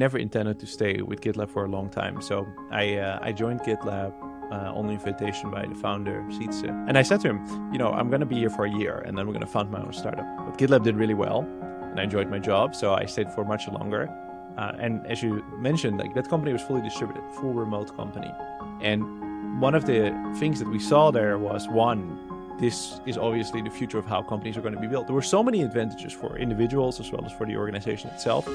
never 0.00 0.18
intended 0.18 0.58
to 0.58 0.66
stay 0.66 1.02
with 1.02 1.20
GitLab 1.20 1.48
for 1.50 1.64
a 1.64 1.68
long 1.68 1.88
time. 1.88 2.20
So 2.22 2.48
I 2.72 2.96
uh, 2.96 3.28
I 3.28 3.30
joined 3.42 3.60
GitLab 3.60 4.12
uh, 4.50 4.78
on 4.78 4.90
invitation 4.90 5.50
by 5.56 5.64
the 5.66 5.76
founder 5.76 6.16
Sytse, 6.36 6.68
and 6.88 6.98
I 6.98 7.02
said 7.02 7.20
to 7.20 7.28
him, 7.32 7.38
you 7.72 7.78
know, 7.78 7.90
I'm 7.98 8.08
going 8.12 8.24
to 8.26 8.32
be 8.34 8.38
here 8.44 8.50
for 8.58 8.64
a 8.64 8.74
year, 8.82 8.96
and 9.06 9.12
then 9.16 9.22
we're 9.26 9.36
going 9.38 9.48
to 9.50 9.54
found 9.58 9.70
my 9.70 9.80
own 9.86 9.92
startup. 9.92 10.26
But 10.44 10.58
GitLab 10.58 10.82
did 10.88 10.96
really 10.96 11.18
well, 11.24 11.40
and 11.90 12.00
I 12.00 12.02
enjoyed 12.08 12.28
my 12.36 12.40
job, 12.50 12.74
so 12.74 12.86
I 13.02 13.04
stayed 13.14 13.30
for 13.36 13.44
much 13.44 13.68
longer. 13.68 14.02
Uh, 14.58 14.84
and 14.84 15.06
as 15.12 15.22
you 15.22 15.32
mentioned, 15.68 15.96
like 16.02 16.12
that 16.14 16.28
company 16.28 16.52
was 16.52 16.62
fully 16.62 16.82
distributed, 16.90 17.22
full 17.38 17.54
remote 17.64 17.94
company, 18.00 18.32
and 18.90 19.00
one 19.66 19.74
of 19.80 19.84
the 19.84 20.00
things 20.40 20.58
that 20.60 20.70
we 20.76 20.80
saw 20.90 21.02
there 21.10 21.36
was 21.38 21.68
one 21.68 22.02
this 22.60 23.00
is 23.06 23.16
obviously 23.16 23.62
the 23.62 23.70
future 23.70 23.98
of 23.98 24.04
how 24.04 24.22
companies 24.22 24.56
are 24.56 24.60
going 24.60 24.74
to 24.74 24.80
be 24.80 24.86
built. 24.86 25.06
There 25.06 25.14
were 25.14 25.22
so 25.22 25.42
many 25.42 25.62
advantages 25.62 26.12
for 26.12 26.36
individuals 26.36 27.00
as 27.00 27.10
well 27.10 27.24
as 27.24 27.32
for 27.32 27.46
the 27.46 27.56
organization 27.56 28.10
itself, 28.10 28.46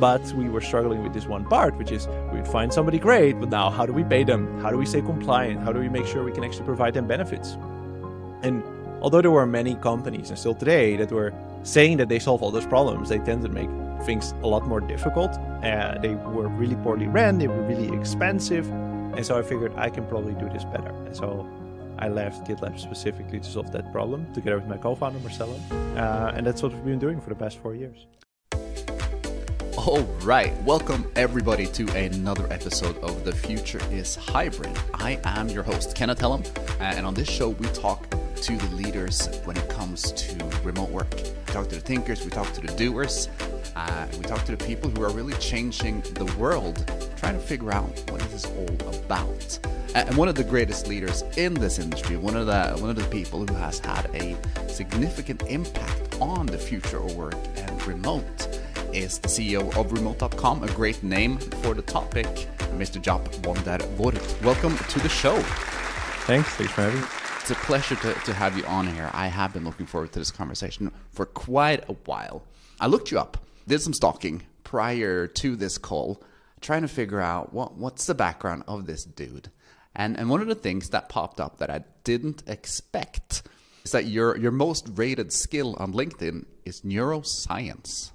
but 0.00 0.20
we 0.32 0.48
were 0.48 0.60
struggling 0.60 1.04
with 1.04 1.14
this 1.14 1.26
one 1.26 1.44
part, 1.44 1.76
which 1.76 1.92
is 1.92 2.08
we'd 2.32 2.48
find 2.48 2.72
somebody 2.72 2.98
great, 2.98 3.38
but 3.38 3.50
now 3.50 3.70
how 3.70 3.86
do 3.86 3.92
we 3.92 4.02
pay 4.02 4.24
them? 4.24 4.60
How 4.60 4.70
do 4.70 4.76
we 4.76 4.86
stay 4.86 5.00
compliant? 5.00 5.62
How 5.62 5.72
do 5.72 5.78
we 5.78 5.88
make 5.88 6.04
sure 6.04 6.24
we 6.24 6.32
can 6.32 6.42
actually 6.42 6.64
provide 6.64 6.94
them 6.94 7.06
benefits? 7.06 7.56
And 8.42 8.64
although 9.00 9.22
there 9.22 9.30
were 9.30 9.46
many 9.46 9.76
companies, 9.76 10.30
and 10.30 10.38
still 10.38 10.54
today, 10.54 10.96
that 10.96 11.12
were 11.12 11.32
saying 11.62 11.98
that 11.98 12.08
they 12.08 12.18
solve 12.18 12.42
all 12.42 12.50
those 12.50 12.66
problems, 12.66 13.08
they 13.08 13.20
tend 13.20 13.42
to 13.42 13.48
make 13.48 13.70
things 14.04 14.32
a 14.42 14.48
lot 14.48 14.66
more 14.66 14.80
difficult. 14.80 15.30
Uh, 15.62 15.96
they 16.02 16.16
were 16.16 16.48
really 16.48 16.76
poorly 16.76 17.06
ran, 17.06 17.38
they 17.38 17.46
were 17.46 17.62
really 17.62 17.96
expensive. 17.96 18.68
And 18.68 19.24
so 19.24 19.38
I 19.38 19.42
figured 19.42 19.72
I 19.76 19.90
can 19.90 20.04
probably 20.06 20.34
do 20.34 20.48
this 20.48 20.64
better. 20.64 20.90
And 21.06 21.14
so 21.14 21.48
I 22.04 22.08
left 22.08 22.46
GitLab 22.46 22.78
specifically 22.78 23.40
to 23.40 23.50
solve 23.50 23.72
that 23.72 23.90
problem 23.90 24.30
together 24.34 24.58
with 24.58 24.68
my 24.68 24.76
co-founder 24.76 25.18
Marcelo, 25.20 25.58
uh, 25.96 26.32
and 26.34 26.46
that's 26.46 26.62
what 26.62 26.74
we've 26.74 26.84
been 26.84 26.98
doing 26.98 27.18
for 27.18 27.30
the 27.30 27.34
past 27.34 27.56
four 27.60 27.74
years. 27.74 28.04
All 29.78 30.02
right, 30.20 30.52
welcome 30.64 31.10
everybody 31.16 31.66
to 31.68 31.88
another 31.96 32.46
episode 32.52 32.98
of 32.98 33.24
The 33.24 33.32
Future 33.32 33.80
is 33.90 34.16
Hybrid. 34.16 34.78
I 34.92 35.18
am 35.24 35.48
your 35.48 35.62
host, 35.62 35.96
Kenneth 35.96 36.18
Hellem, 36.18 36.44
and 36.78 37.06
on 37.06 37.14
this 37.14 37.30
show 37.30 37.48
we 37.48 37.68
talk 37.68 38.06
to 38.10 38.54
the 38.54 38.74
leaders 38.74 39.40
when 39.46 39.56
it 39.56 39.70
comes 39.70 40.12
to 40.12 40.44
remote 40.62 40.90
work. 40.90 41.10
We 41.14 41.54
talk 41.54 41.70
to 41.70 41.76
the 41.76 41.80
thinkers, 41.80 42.22
we 42.22 42.30
talk 42.30 42.52
to 42.52 42.60
the 42.60 42.74
doers, 42.74 43.30
uh, 43.76 44.06
we 44.16 44.24
talk 44.24 44.44
to 44.44 44.56
the 44.56 44.64
people 44.64 44.90
who 44.90 45.02
are 45.02 45.10
really 45.10 45.34
changing 45.34 46.00
the 46.14 46.24
world, 46.38 46.84
trying 47.16 47.34
to 47.34 47.40
figure 47.40 47.72
out 47.72 47.88
what 48.10 48.20
this 48.20 48.44
is 48.44 48.46
all 48.46 48.88
about. 48.94 49.58
And 49.94 50.16
one 50.16 50.28
of 50.28 50.34
the 50.34 50.44
greatest 50.44 50.88
leaders 50.88 51.22
in 51.36 51.54
this 51.54 51.78
industry, 51.78 52.16
one 52.16 52.36
of 52.36 52.46
the 52.46 52.76
one 52.80 52.90
of 52.90 52.96
the 52.96 53.04
people 53.04 53.46
who 53.46 53.54
has 53.54 53.78
had 53.78 54.10
a 54.14 54.36
significant 54.68 55.42
impact 55.42 56.20
on 56.20 56.46
the 56.46 56.58
future 56.58 56.98
of 56.98 57.14
work 57.16 57.36
and 57.56 57.86
remote 57.86 58.60
is 58.92 59.18
the 59.18 59.28
CEO 59.28 59.76
of 59.76 59.92
Remote.com, 59.92 60.62
a 60.62 60.68
great 60.68 61.02
name 61.02 61.38
for 61.38 61.74
the 61.74 61.82
topic, 61.82 62.26
Mr. 62.76 63.00
Job 63.02 63.28
van 63.36 63.62
der 63.64 63.84
Welcome 64.42 64.76
to 64.76 64.98
the 65.00 65.08
show. 65.08 65.36
Thanks. 66.26 66.48
Thanks 66.50 66.72
for 66.72 66.82
having 66.82 67.00
me. 67.00 67.06
It's 67.40 67.50
a 67.50 67.54
pleasure 67.56 67.96
to, 67.96 68.14
to 68.14 68.32
have 68.32 68.56
you 68.56 68.64
on 68.64 68.86
here. 68.86 69.10
I 69.12 69.26
have 69.26 69.52
been 69.52 69.64
looking 69.64 69.84
forward 69.84 70.12
to 70.12 70.18
this 70.18 70.30
conversation 70.30 70.90
for 71.10 71.26
quite 71.26 71.88
a 71.88 71.92
while. 72.06 72.42
I 72.80 72.86
looked 72.86 73.10
you 73.10 73.18
up, 73.18 73.36
did 73.66 73.80
some 73.80 73.92
stalking 73.92 74.42
prior 74.62 75.26
to 75.26 75.56
this 75.56 75.78
call, 75.78 76.22
trying 76.60 76.82
to 76.82 76.88
figure 76.88 77.20
out 77.20 77.52
what, 77.52 77.76
what's 77.76 78.06
the 78.06 78.14
background 78.14 78.64
of 78.66 78.86
this 78.86 79.04
dude. 79.04 79.50
And 79.94 80.18
and 80.18 80.28
one 80.28 80.40
of 80.40 80.48
the 80.48 80.54
things 80.54 80.90
that 80.90 81.08
popped 81.08 81.40
up 81.40 81.58
that 81.58 81.70
I 81.70 81.84
didn't 82.02 82.42
expect 82.46 83.42
is 83.84 83.92
that 83.92 84.06
your 84.06 84.36
your 84.36 84.50
most 84.50 84.88
rated 84.94 85.32
skill 85.32 85.76
on 85.78 85.92
LinkedIn 85.92 86.46
is 86.64 86.80
neuroscience. 86.80 88.10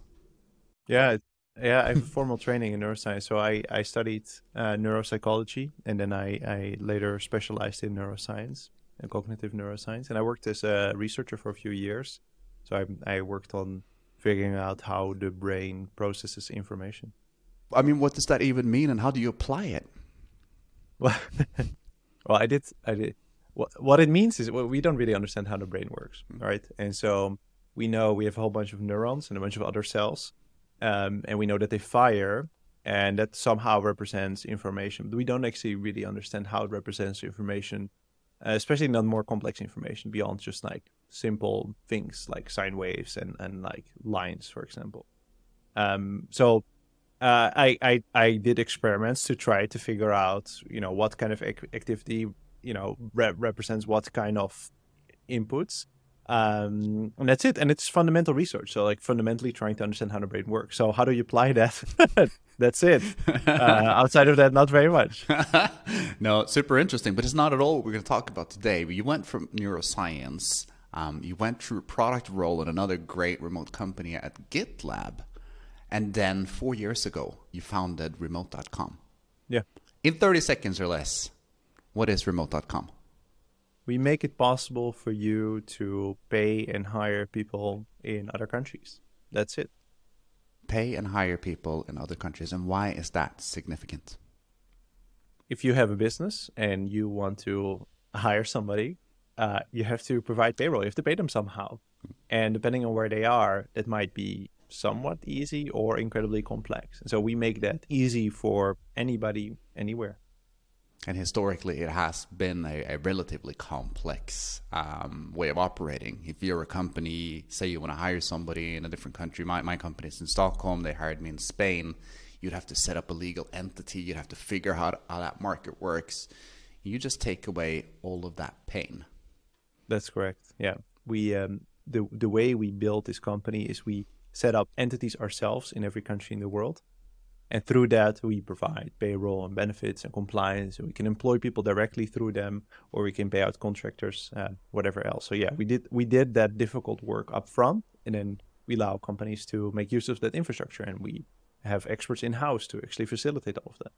Yeah, 0.87 1.17
yeah, 1.61 1.83
I 1.83 1.89
have 1.89 2.05
formal 2.07 2.37
training 2.37 2.73
in 2.73 2.81
neuroscience. 2.81 3.23
So 3.23 3.37
I 3.37 3.63
I 3.69 3.83
studied 3.83 4.23
uh, 4.55 4.75
neuropsychology, 4.75 5.71
and 5.85 5.99
then 5.99 6.11
I 6.11 6.39
I 6.45 6.75
later 6.79 7.19
specialized 7.19 7.83
in 7.83 7.95
neuroscience 7.95 8.69
and 8.99 9.09
cognitive 9.09 9.53
neuroscience, 9.53 10.09
and 10.09 10.17
I 10.17 10.21
worked 10.21 10.47
as 10.47 10.63
a 10.63 10.91
researcher 10.95 11.37
for 11.37 11.49
a 11.49 11.55
few 11.55 11.71
years. 11.71 12.19
So 12.63 12.75
I 12.75 13.15
I 13.15 13.21
worked 13.21 13.53
on 13.53 13.83
figuring 14.19 14.55
out 14.55 14.81
how 14.81 15.15
the 15.17 15.31
brain 15.31 15.87
processes 15.95 16.49
information. 16.49 17.13
I 17.73 17.81
mean, 17.81 17.99
what 17.99 18.13
does 18.13 18.25
that 18.27 18.41
even 18.41 18.69
mean, 18.69 18.89
and 18.89 18.99
how 18.99 19.11
do 19.11 19.19
you 19.19 19.29
apply 19.29 19.65
it? 19.65 19.87
Well, 20.99 21.19
well, 22.25 22.37
I 22.37 22.45
did. 22.45 22.63
I 22.85 22.95
did. 22.95 23.15
What 23.53 23.71
what 23.81 23.99
it 23.99 24.09
means 24.09 24.39
is 24.39 24.51
well, 24.51 24.67
we 24.67 24.81
don't 24.81 24.97
really 24.97 25.15
understand 25.15 25.47
how 25.47 25.57
the 25.57 25.65
brain 25.65 25.89
works, 25.89 26.23
right? 26.37 26.65
And 26.77 26.95
so 26.95 27.39
we 27.75 27.87
know 27.87 28.13
we 28.13 28.25
have 28.25 28.37
a 28.37 28.41
whole 28.41 28.49
bunch 28.49 28.73
of 28.73 28.81
neurons 28.81 29.29
and 29.29 29.37
a 29.37 29.41
bunch 29.41 29.55
of 29.55 29.63
other 29.63 29.83
cells, 29.83 30.33
um, 30.81 31.23
and 31.27 31.39
we 31.39 31.45
know 31.45 31.57
that 31.57 31.69
they 31.69 31.77
fire, 31.77 32.49
and 32.83 33.19
that 33.19 33.35
somehow 33.35 33.79
represents 33.81 34.45
information. 34.45 35.09
But 35.09 35.17
we 35.17 35.23
don't 35.23 35.45
actually 35.45 35.75
really 35.75 36.05
understand 36.05 36.47
how 36.47 36.63
it 36.63 36.71
represents 36.71 37.23
information, 37.23 37.89
uh, 38.45 38.51
especially 38.51 38.87
not 38.87 39.05
more 39.05 39.23
complex 39.23 39.61
information 39.61 40.11
beyond 40.11 40.39
just 40.39 40.63
like 40.63 40.91
simple 41.09 41.75
things 41.87 42.27
like 42.29 42.49
sine 42.49 42.77
waves 42.77 43.17
and 43.17 43.35
and 43.39 43.61
like 43.61 43.85
lines, 44.03 44.49
for 44.49 44.63
example. 44.63 45.05
Um, 45.75 46.27
so 46.29 46.63
uh, 47.21 47.51
I, 47.55 47.77
I 47.81 48.03
I 48.13 48.37
did 48.37 48.59
experiments 48.59 49.23
to 49.23 49.35
try 49.35 49.65
to 49.65 49.79
figure 49.79 50.11
out 50.11 50.51
you 50.69 50.79
know 50.79 50.91
what 50.91 51.17
kind 51.17 51.33
of 51.33 51.41
activity 51.41 52.27
you 52.61 52.73
know 52.73 52.97
re- 53.13 53.33
represents 53.37 53.87
what 53.87 54.11
kind 54.13 54.37
of 54.37 54.71
inputs. 55.29 55.85
Um, 56.27 57.11
and 57.17 57.27
that's 57.27 57.43
it. 57.43 57.57
And 57.57 57.71
it's 57.71 57.89
fundamental 57.89 58.35
research. 58.35 58.71
So 58.73 58.83
like 58.83 59.01
fundamentally 59.01 59.51
trying 59.51 59.75
to 59.77 59.83
understand 59.83 60.11
how 60.11 60.19
the 60.19 60.27
brain 60.27 60.45
works. 60.45 60.77
So 60.77 60.91
how 60.91 61.03
do 61.03 61.11
you 61.11 61.21
apply 61.21 61.53
that? 61.53 61.83
That's 62.59 62.83
it. 62.83 63.01
Uh, 63.27 63.51
outside 63.51 64.27
of 64.27 64.37
that 64.37 64.53
not 64.53 64.69
very 64.69 64.89
much. 64.89 65.25
No 66.19 66.45
super 66.45 66.77
interesting 66.77 67.15
but 67.15 67.23
it's 67.25 67.33
not 67.33 67.53
at 67.53 67.61
all 67.61 67.77
what 67.77 67.85
we're 67.85 67.93
going 67.93 68.03
to 68.03 68.07
talk 68.07 68.29
about 68.29 68.51
today. 68.51 68.85
You 68.85 69.03
went 69.03 69.25
from 69.25 69.47
neuroscience 69.47 70.67
um, 70.93 71.21
you 71.23 71.35
went 71.35 71.61
through 71.61 71.79
a 71.79 71.83
product 71.83 72.29
role 72.29 72.61
in 72.61 72.67
another 72.67 72.97
great 72.97 73.41
remote 73.41 73.71
company 73.71 74.15
at 74.15 74.49
gitlab 74.49 75.19
and 75.91 76.13
then 76.13 76.45
four 76.45 76.75
years 76.75 77.05
ago, 77.05 77.37
you 77.51 77.61
founded 77.61 78.15
remote.com. 78.19 78.97
Yeah. 79.47 79.61
In 80.03 80.15
30 80.15 80.39
seconds 80.41 80.79
or 80.79 80.87
less, 80.87 81.31
what 81.93 82.09
is 82.09 82.27
remote.com? 82.27 82.91
We 83.85 83.97
make 83.97 84.23
it 84.23 84.37
possible 84.37 84.93
for 84.93 85.11
you 85.11 85.61
to 85.61 86.17
pay 86.29 86.65
and 86.67 86.87
hire 86.87 87.25
people 87.25 87.87
in 88.03 88.29
other 88.33 88.45
countries. 88.45 89.01
That's 89.31 89.57
it. 89.57 89.71
Pay 90.67 90.93
and 90.93 91.07
hire 91.07 91.37
people 91.37 91.85
in 91.89 91.97
other 91.97 92.13
countries. 92.13 92.53
And 92.53 92.67
why 92.67 92.89
is 92.89 93.09
that 93.11 93.41
significant? 93.41 94.17
If 95.49 95.65
you 95.65 95.73
have 95.73 95.89
a 95.89 95.95
business 95.95 96.51
and 96.55 96.87
you 96.87 97.09
want 97.09 97.39
to 97.39 97.87
hire 98.13 98.43
somebody, 98.43 98.97
uh, 99.39 99.61
you 99.71 99.85
have 99.85 100.03
to 100.03 100.21
provide 100.21 100.57
payroll. 100.57 100.81
You 100.83 100.87
have 100.87 100.95
to 100.95 101.03
pay 101.03 101.15
them 101.15 101.29
somehow. 101.29 101.79
And 102.29 102.53
depending 102.53 102.85
on 102.85 102.93
where 102.93 103.09
they 103.09 103.23
are, 103.23 103.69
that 103.73 103.87
might 103.87 104.13
be 104.13 104.49
somewhat 104.67 105.19
easy 105.25 105.69
or 105.69 105.97
incredibly 105.97 106.41
complex. 106.41 107.01
So 107.07 107.19
we 107.19 107.35
make 107.35 107.61
that 107.61 107.85
easy 107.89 108.29
for 108.29 108.77
anybody, 108.95 109.57
anywhere. 109.75 110.19
And 111.07 111.15
historically, 111.15 111.79
it 111.79 111.89
has 111.89 112.27
been 112.35 112.65
a, 112.65 112.83
a 112.83 112.97
relatively 112.97 113.53
complex 113.53 114.61
um, 114.73 115.31
way 115.33 115.47
of 115.47 115.57
operating. 115.57 116.21
If 116.25 116.43
you're 116.43 116.61
a 116.61 116.65
company, 116.65 117.45
say 117.47 117.67
you 117.67 117.79
want 117.79 117.93
to 117.93 117.97
hire 117.97 118.19
somebody 118.19 118.75
in 118.75 118.85
a 118.85 118.89
different 118.89 119.15
country, 119.15 119.45
my, 119.45 119.61
my 119.61 119.77
company's 119.77 120.19
in 120.19 120.27
Stockholm, 120.27 120.81
they 120.81 120.93
hired 120.93 121.21
me 121.21 121.29
in 121.29 121.37
Spain, 121.37 121.95
you'd 122.41 122.51
have 122.51 122.65
to 122.65 122.75
set 122.75 122.97
up 122.97 123.09
a 123.09 123.13
legal 123.13 123.47
entity, 123.53 124.01
you'd 124.01 124.17
have 124.17 124.27
to 124.27 124.35
figure 124.35 124.73
out 124.73 124.99
how, 125.07 125.15
how 125.15 125.21
that 125.21 125.39
market 125.39 125.81
works. 125.81 126.27
You 126.83 126.99
just 126.99 127.21
take 127.21 127.47
away 127.47 127.85
all 128.01 128.25
of 128.25 128.35
that 128.35 128.55
pain. 128.67 129.05
That's 129.89 130.09
correct. 130.09 130.53
Yeah. 130.57 130.75
We, 131.05 131.35
um, 131.35 131.61
the, 131.85 132.07
the 132.11 132.29
way 132.29 132.53
we 132.53 132.71
build 132.71 133.05
this 133.05 133.19
company 133.19 133.63
is 133.63 133.85
we 133.85 134.05
set 134.31 134.55
up 134.55 134.69
entities 134.77 135.15
ourselves 135.17 135.73
in 135.73 135.83
every 135.83 136.01
country 136.01 136.35
in 136.35 136.39
the 136.39 136.47
world. 136.47 136.81
And 137.51 137.65
through 137.65 137.87
that, 137.87 138.19
we 138.21 138.41
provide 138.41 138.91
payroll 138.99 139.43
and 139.45 139.55
benefits 139.55 140.03
and 140.03 140.13
compliance. 140.13 140.77
And 140.77 140.87
we 140.87 140.93
can 140.93 141.07
employ 141.07 141.39
people 141.39 141.63
directly 141.63 142.05
through 142.05 142.33
them, 142.33 142.61
or 142.91 143.01
we 143.03 143.11
can 143.11 143.29
pay 143.29 143.41
out 143.41 143.59
contractors, 143.59 144.29
uh, 144.35 144.49
whatever 144.69 145.05
else. 145.05 145.25
So 145.25 145.33
yeah, 145.33 145.49
we 145.57 145.65
did 145.65 145.87
we 145.89 146.05
did 146.05 146.35
that 146.35 146.59
difficult 146.59 147.01
work 147.01 147.31
up 147.33 147.49
front, 147.49 147.83
and 148.05 148.13
then 148.13 148.39
we 148.67 148.75
allow 148.75 148.97
companies 148.97 149.47
to 149.47 149.71
make 149.73 149.91
use 149.91 150.09
of 150.09 150.19
that 150.19 150.35
infrastructure, 150.35 150.83
and 150.83 150.99
we 150.99 151.25
have 151.63 151.87
experts 151.87 152.21
in 152.21 152.33
house 152.33 152.67
to 152.67 152.77
actually 152.83 153.07
facilitate 153.07 153.57
all 153.57 153.71
of 153.71 153.79
that. 153.79 153.93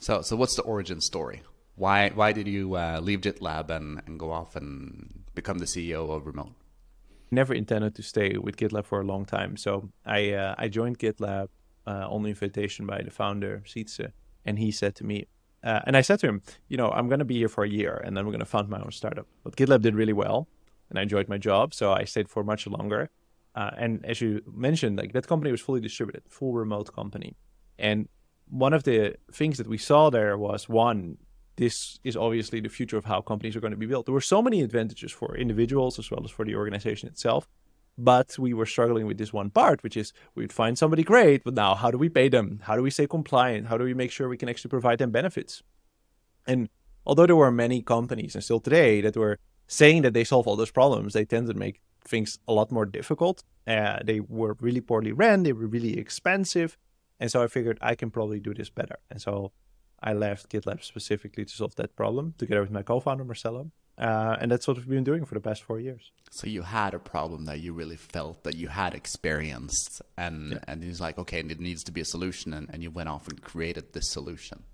So, 0.00 0.22
so 0.22 0.34
what's 0.36 0.56
the 0.56 0.62
origin 0.62 1.02
story? 1.02 1.42
Why 1.76 2.10
why 2.10 2.32
did 2.32 2.48
you 2.48 2.74
uh, 2.74 3.00
leave 3.00 3.20
GitLab 3.20 3.70
and, 3.70 4.02
and 4.06 4.18
go 4.18 4.32
off 4.32 4.56
and 4.56 5.24
become 5.34 5.58
the 5.58 5.66
CEO 5.66 6.10
of 6.10 6.26
Remote? 6.26 6.54
never 7.30 7.54
intended 7.54 7.94
to 7.94 8.02
stay 8.02 8.36
with 8.36 8.56
GitLab 8.56 8.84
for 8.84 9.00
a 9.00 9.04
long 9.04 9.24
time. 9.24 9.56
So 9.56 9.90
I 10.04 10.32
uh, 10.32 10.54
I 10.58 10.68
joined 10.68 10.98
GitLab 10.98 11.48
uh, 11.86 12.06
on 12.08 12.26
invitation 12.26 12.86
by 12.86 13.02
the 13.02 13.10
founder 13.10 13.62
Sytse, 13.66 14.12
and 14.44 14.58
he 14.58 14.70
said 14.70 14.94
to 14.96 15.04
me, 15.04 15.26
uh, 15.62 15.80
and 15.86 15.96
I 15.96 16.02
said 16.02 16.18
to 16.20 16.26
him, 16.28 16.42
you 16.68 16.76
know, 16.76 16.90
I'm 16.90 17.08
going 17.08 17.18
to 17.20 17.24
be 17.24 17.38
here 17.38 17.48
for 17.48 17.64
a 17.64 17.68
year, 17.68 18.00
and 18.04 18.16
then 18.16 18.24
we're 18.24 18.32
going 18.32 18.40
to 18.40 18.46
found 18.56 18.68
my 18.68 18.80
own 18.80 18.92
startup. 18.92 19.26
But 19.44 19.56
GitLab 19.56 19.82
did 19.82 19.94
really 19.94 20.12
well, 20.12 20.48
and 20.88 20.98
I 20.98 21.02
enjoyed 21.02 21.28
my 21.28 21.38
job, 21.38 21.74
so 21.74 21.92
I 21.92 22.04
stayed 22.04 22.28
for 22.28 22.44
much 22.44 22.66
longer. 22.66 23.10
Uh, 23.54 23.70
and 23.78 24.04
as 24.04 24.20
you 24.20 24.42
mentioned, 24.52 24.98
like 24.98 25.12
that 25.12 25.26
company 25.26 25.50
was 25.50 25.62
fully 25.62 25.80
distributed, 25.80 26.22
full 26.28 26.52
remote 26.52 26.92
company, 26.92 27.36
And 27.78 28.08
one 28.48 28.74
of 28.74 28.82
the 28.84 29.16
things 29.32 29.56
that 29.58 29.66
we 29.66 29.78
saw 29.78 30.10
there 30.10 30.36
was 30.38 30.68
one, 30.68 31.18
this 31.56 31.98
is 32.04 32.16
obviously 32.16 32.60
the 32.60 32.68
future 32.68 32.96
of 32.96 33.06
how 33.06 33.20
companies 33.20 33.56
are 33.56 33.60
going 33.60 33.72
to 33.72 33.76
be 33.76 33.86
built. 33.86 34.06
There 34.06 34.12
were 34.12 34.20
so 34.20 34.42
many 34.42 34.62
advantages 34.62 35.12
for 35.12 35.36
individuals 35.36 35.98
as 35.98 36.10
well 36.10 36.22
as 36.24 36.30
for 36.30 36.44
the 36.44 36.54
organization 36.54 37.08
itself. 37.08 37.48
But 37.98 38.38
we 38.38 38.52
were 38.52 38.66
struggling 38.66 39.06
with 39.06 39.16
this 39.16 39.32
one 39.32 39.48
part, 39.48 39.82
which 39.82 39.96
is 39.96 40.12
we'd 40.34 40.52
find 40.52 40.76
somebody 40.76 41.02
great, 41.02 41.44
but 41.44 41.54
now 41.54 41.74
how 41.74 41.90
do 41.90 41.96
we 41.96 42.10
pay 42.10 42.28
them? 42.28 42.60
How 42.64 42.76
do 42.76 42.82
we 42.82 42.90
stay 42.90 43.06
compliant? 43.06 43.68
How 43.68 43.78
do 43.78 43.84
we 43.84 43.94
make 43.94 44.10
sure 44.10 44.28
we 44.28 44.36
can 44.36 44.50
actually 44.50 44.68
provide 44.68 44.98
them 44.98 45.10
benefits? 45.10 45.62
And 46.46 46.68
although 47.06 47.26
there 47.26 47.36
were 47.36 47.50
many 47.50 47.80
companies 47.80 48.34
and 48.34 48.44
still 48.44 48.60
today 48.60 49.00
that 49.00 49.16
were 49.16 49.38
saying 49.66 50.02
that 50.02 50.12
they 50.12 50.24
solve 50.24 50.46
all 50.46 50.56
those 50.56 50.70
problems, 50.70 51.14
they 51.14 51.24
tend 51.24 51.46
to 51.48 51.54
make 51.54 51.80
things 52.04 52.38
a 52.46 52.52
lot 52.52 52.70
more 52.70 52.84
difficult. 52.84 53.42
Uh, 53.66 53.98
they 54.04 54.20
were 54.20 54.56
really 54.60 54.82
poorly 54.82 55.12
ran, 55.12 55.42
they 55.42 55.54
were 55.54 55.66
really 55.66 55.98
expensive. 55.98 56.76
And 57.18 57.30
so 57.30 57.42
I 57.42 57.46
figured 57.46 57.78
I 57.80 57.94
can 57.94 58.10
probably 58.10 58.40
do 58.40 58.52
this 58.52 58.68
better. 58.68 58.98
And 59.10 59.22
so 59.22 59.52
I 60.02 60.12
left 60.12 60.50
GitLab 60.50 60.84
specifically 60.84 61.44
to 61.44 61.52
solve 61.52 61.74
that 61.76 61.96
problem 61.96 62.34
together 62.38 62.60
with 62.60 62.70
my 62.70 62.82
co 62.82 63.00
founder, 63.00 63.24
Marcelo. 63.24 63.70
Uh, 63.98 64.36
and 64.40 64.50
that's 64.50 64.68
what 64.68 64.76
we've 64.76 64.88
been 64.88 65.04
doing 65.04 65.24
for 65.24 65.34
the 65.34 65.40
past 65.40 65.62
four 65.62 65.80
years. 65.80 66.10
So 66.30 66.46
you 66.46 66.62
had 66.62 66.92
a 66.92 66.98
problem 66.98 67.46
that 67.46 67.60
you 67.60 67.72
really 67.72 67.96
felt 67.96 68.44
that 68.44 68.54
you 68.54 68.68
had 68.68 68.94
experienced, 68.94 70.02
and 70.18 70.52
yeah. 70.52 70.58
and 70.68 70.84
it's 70.84 71.00
like, 71.00 71.18
okay, 71.18 71.40
it 71.40 71.60
needs 71.60 71.82
to 71.84 71.92
be 71.92 72.02
a 72.02 72.04
solution, 72.04 72.52
and, 72.52 72.68
and 72.70 72.82
you 72.82 72.90
went 72.90 73.08
off 73.08 73.26
and 73.26 73.40
created 73.40 73.94
this 73.94 74.10
solution. 74.10 74.64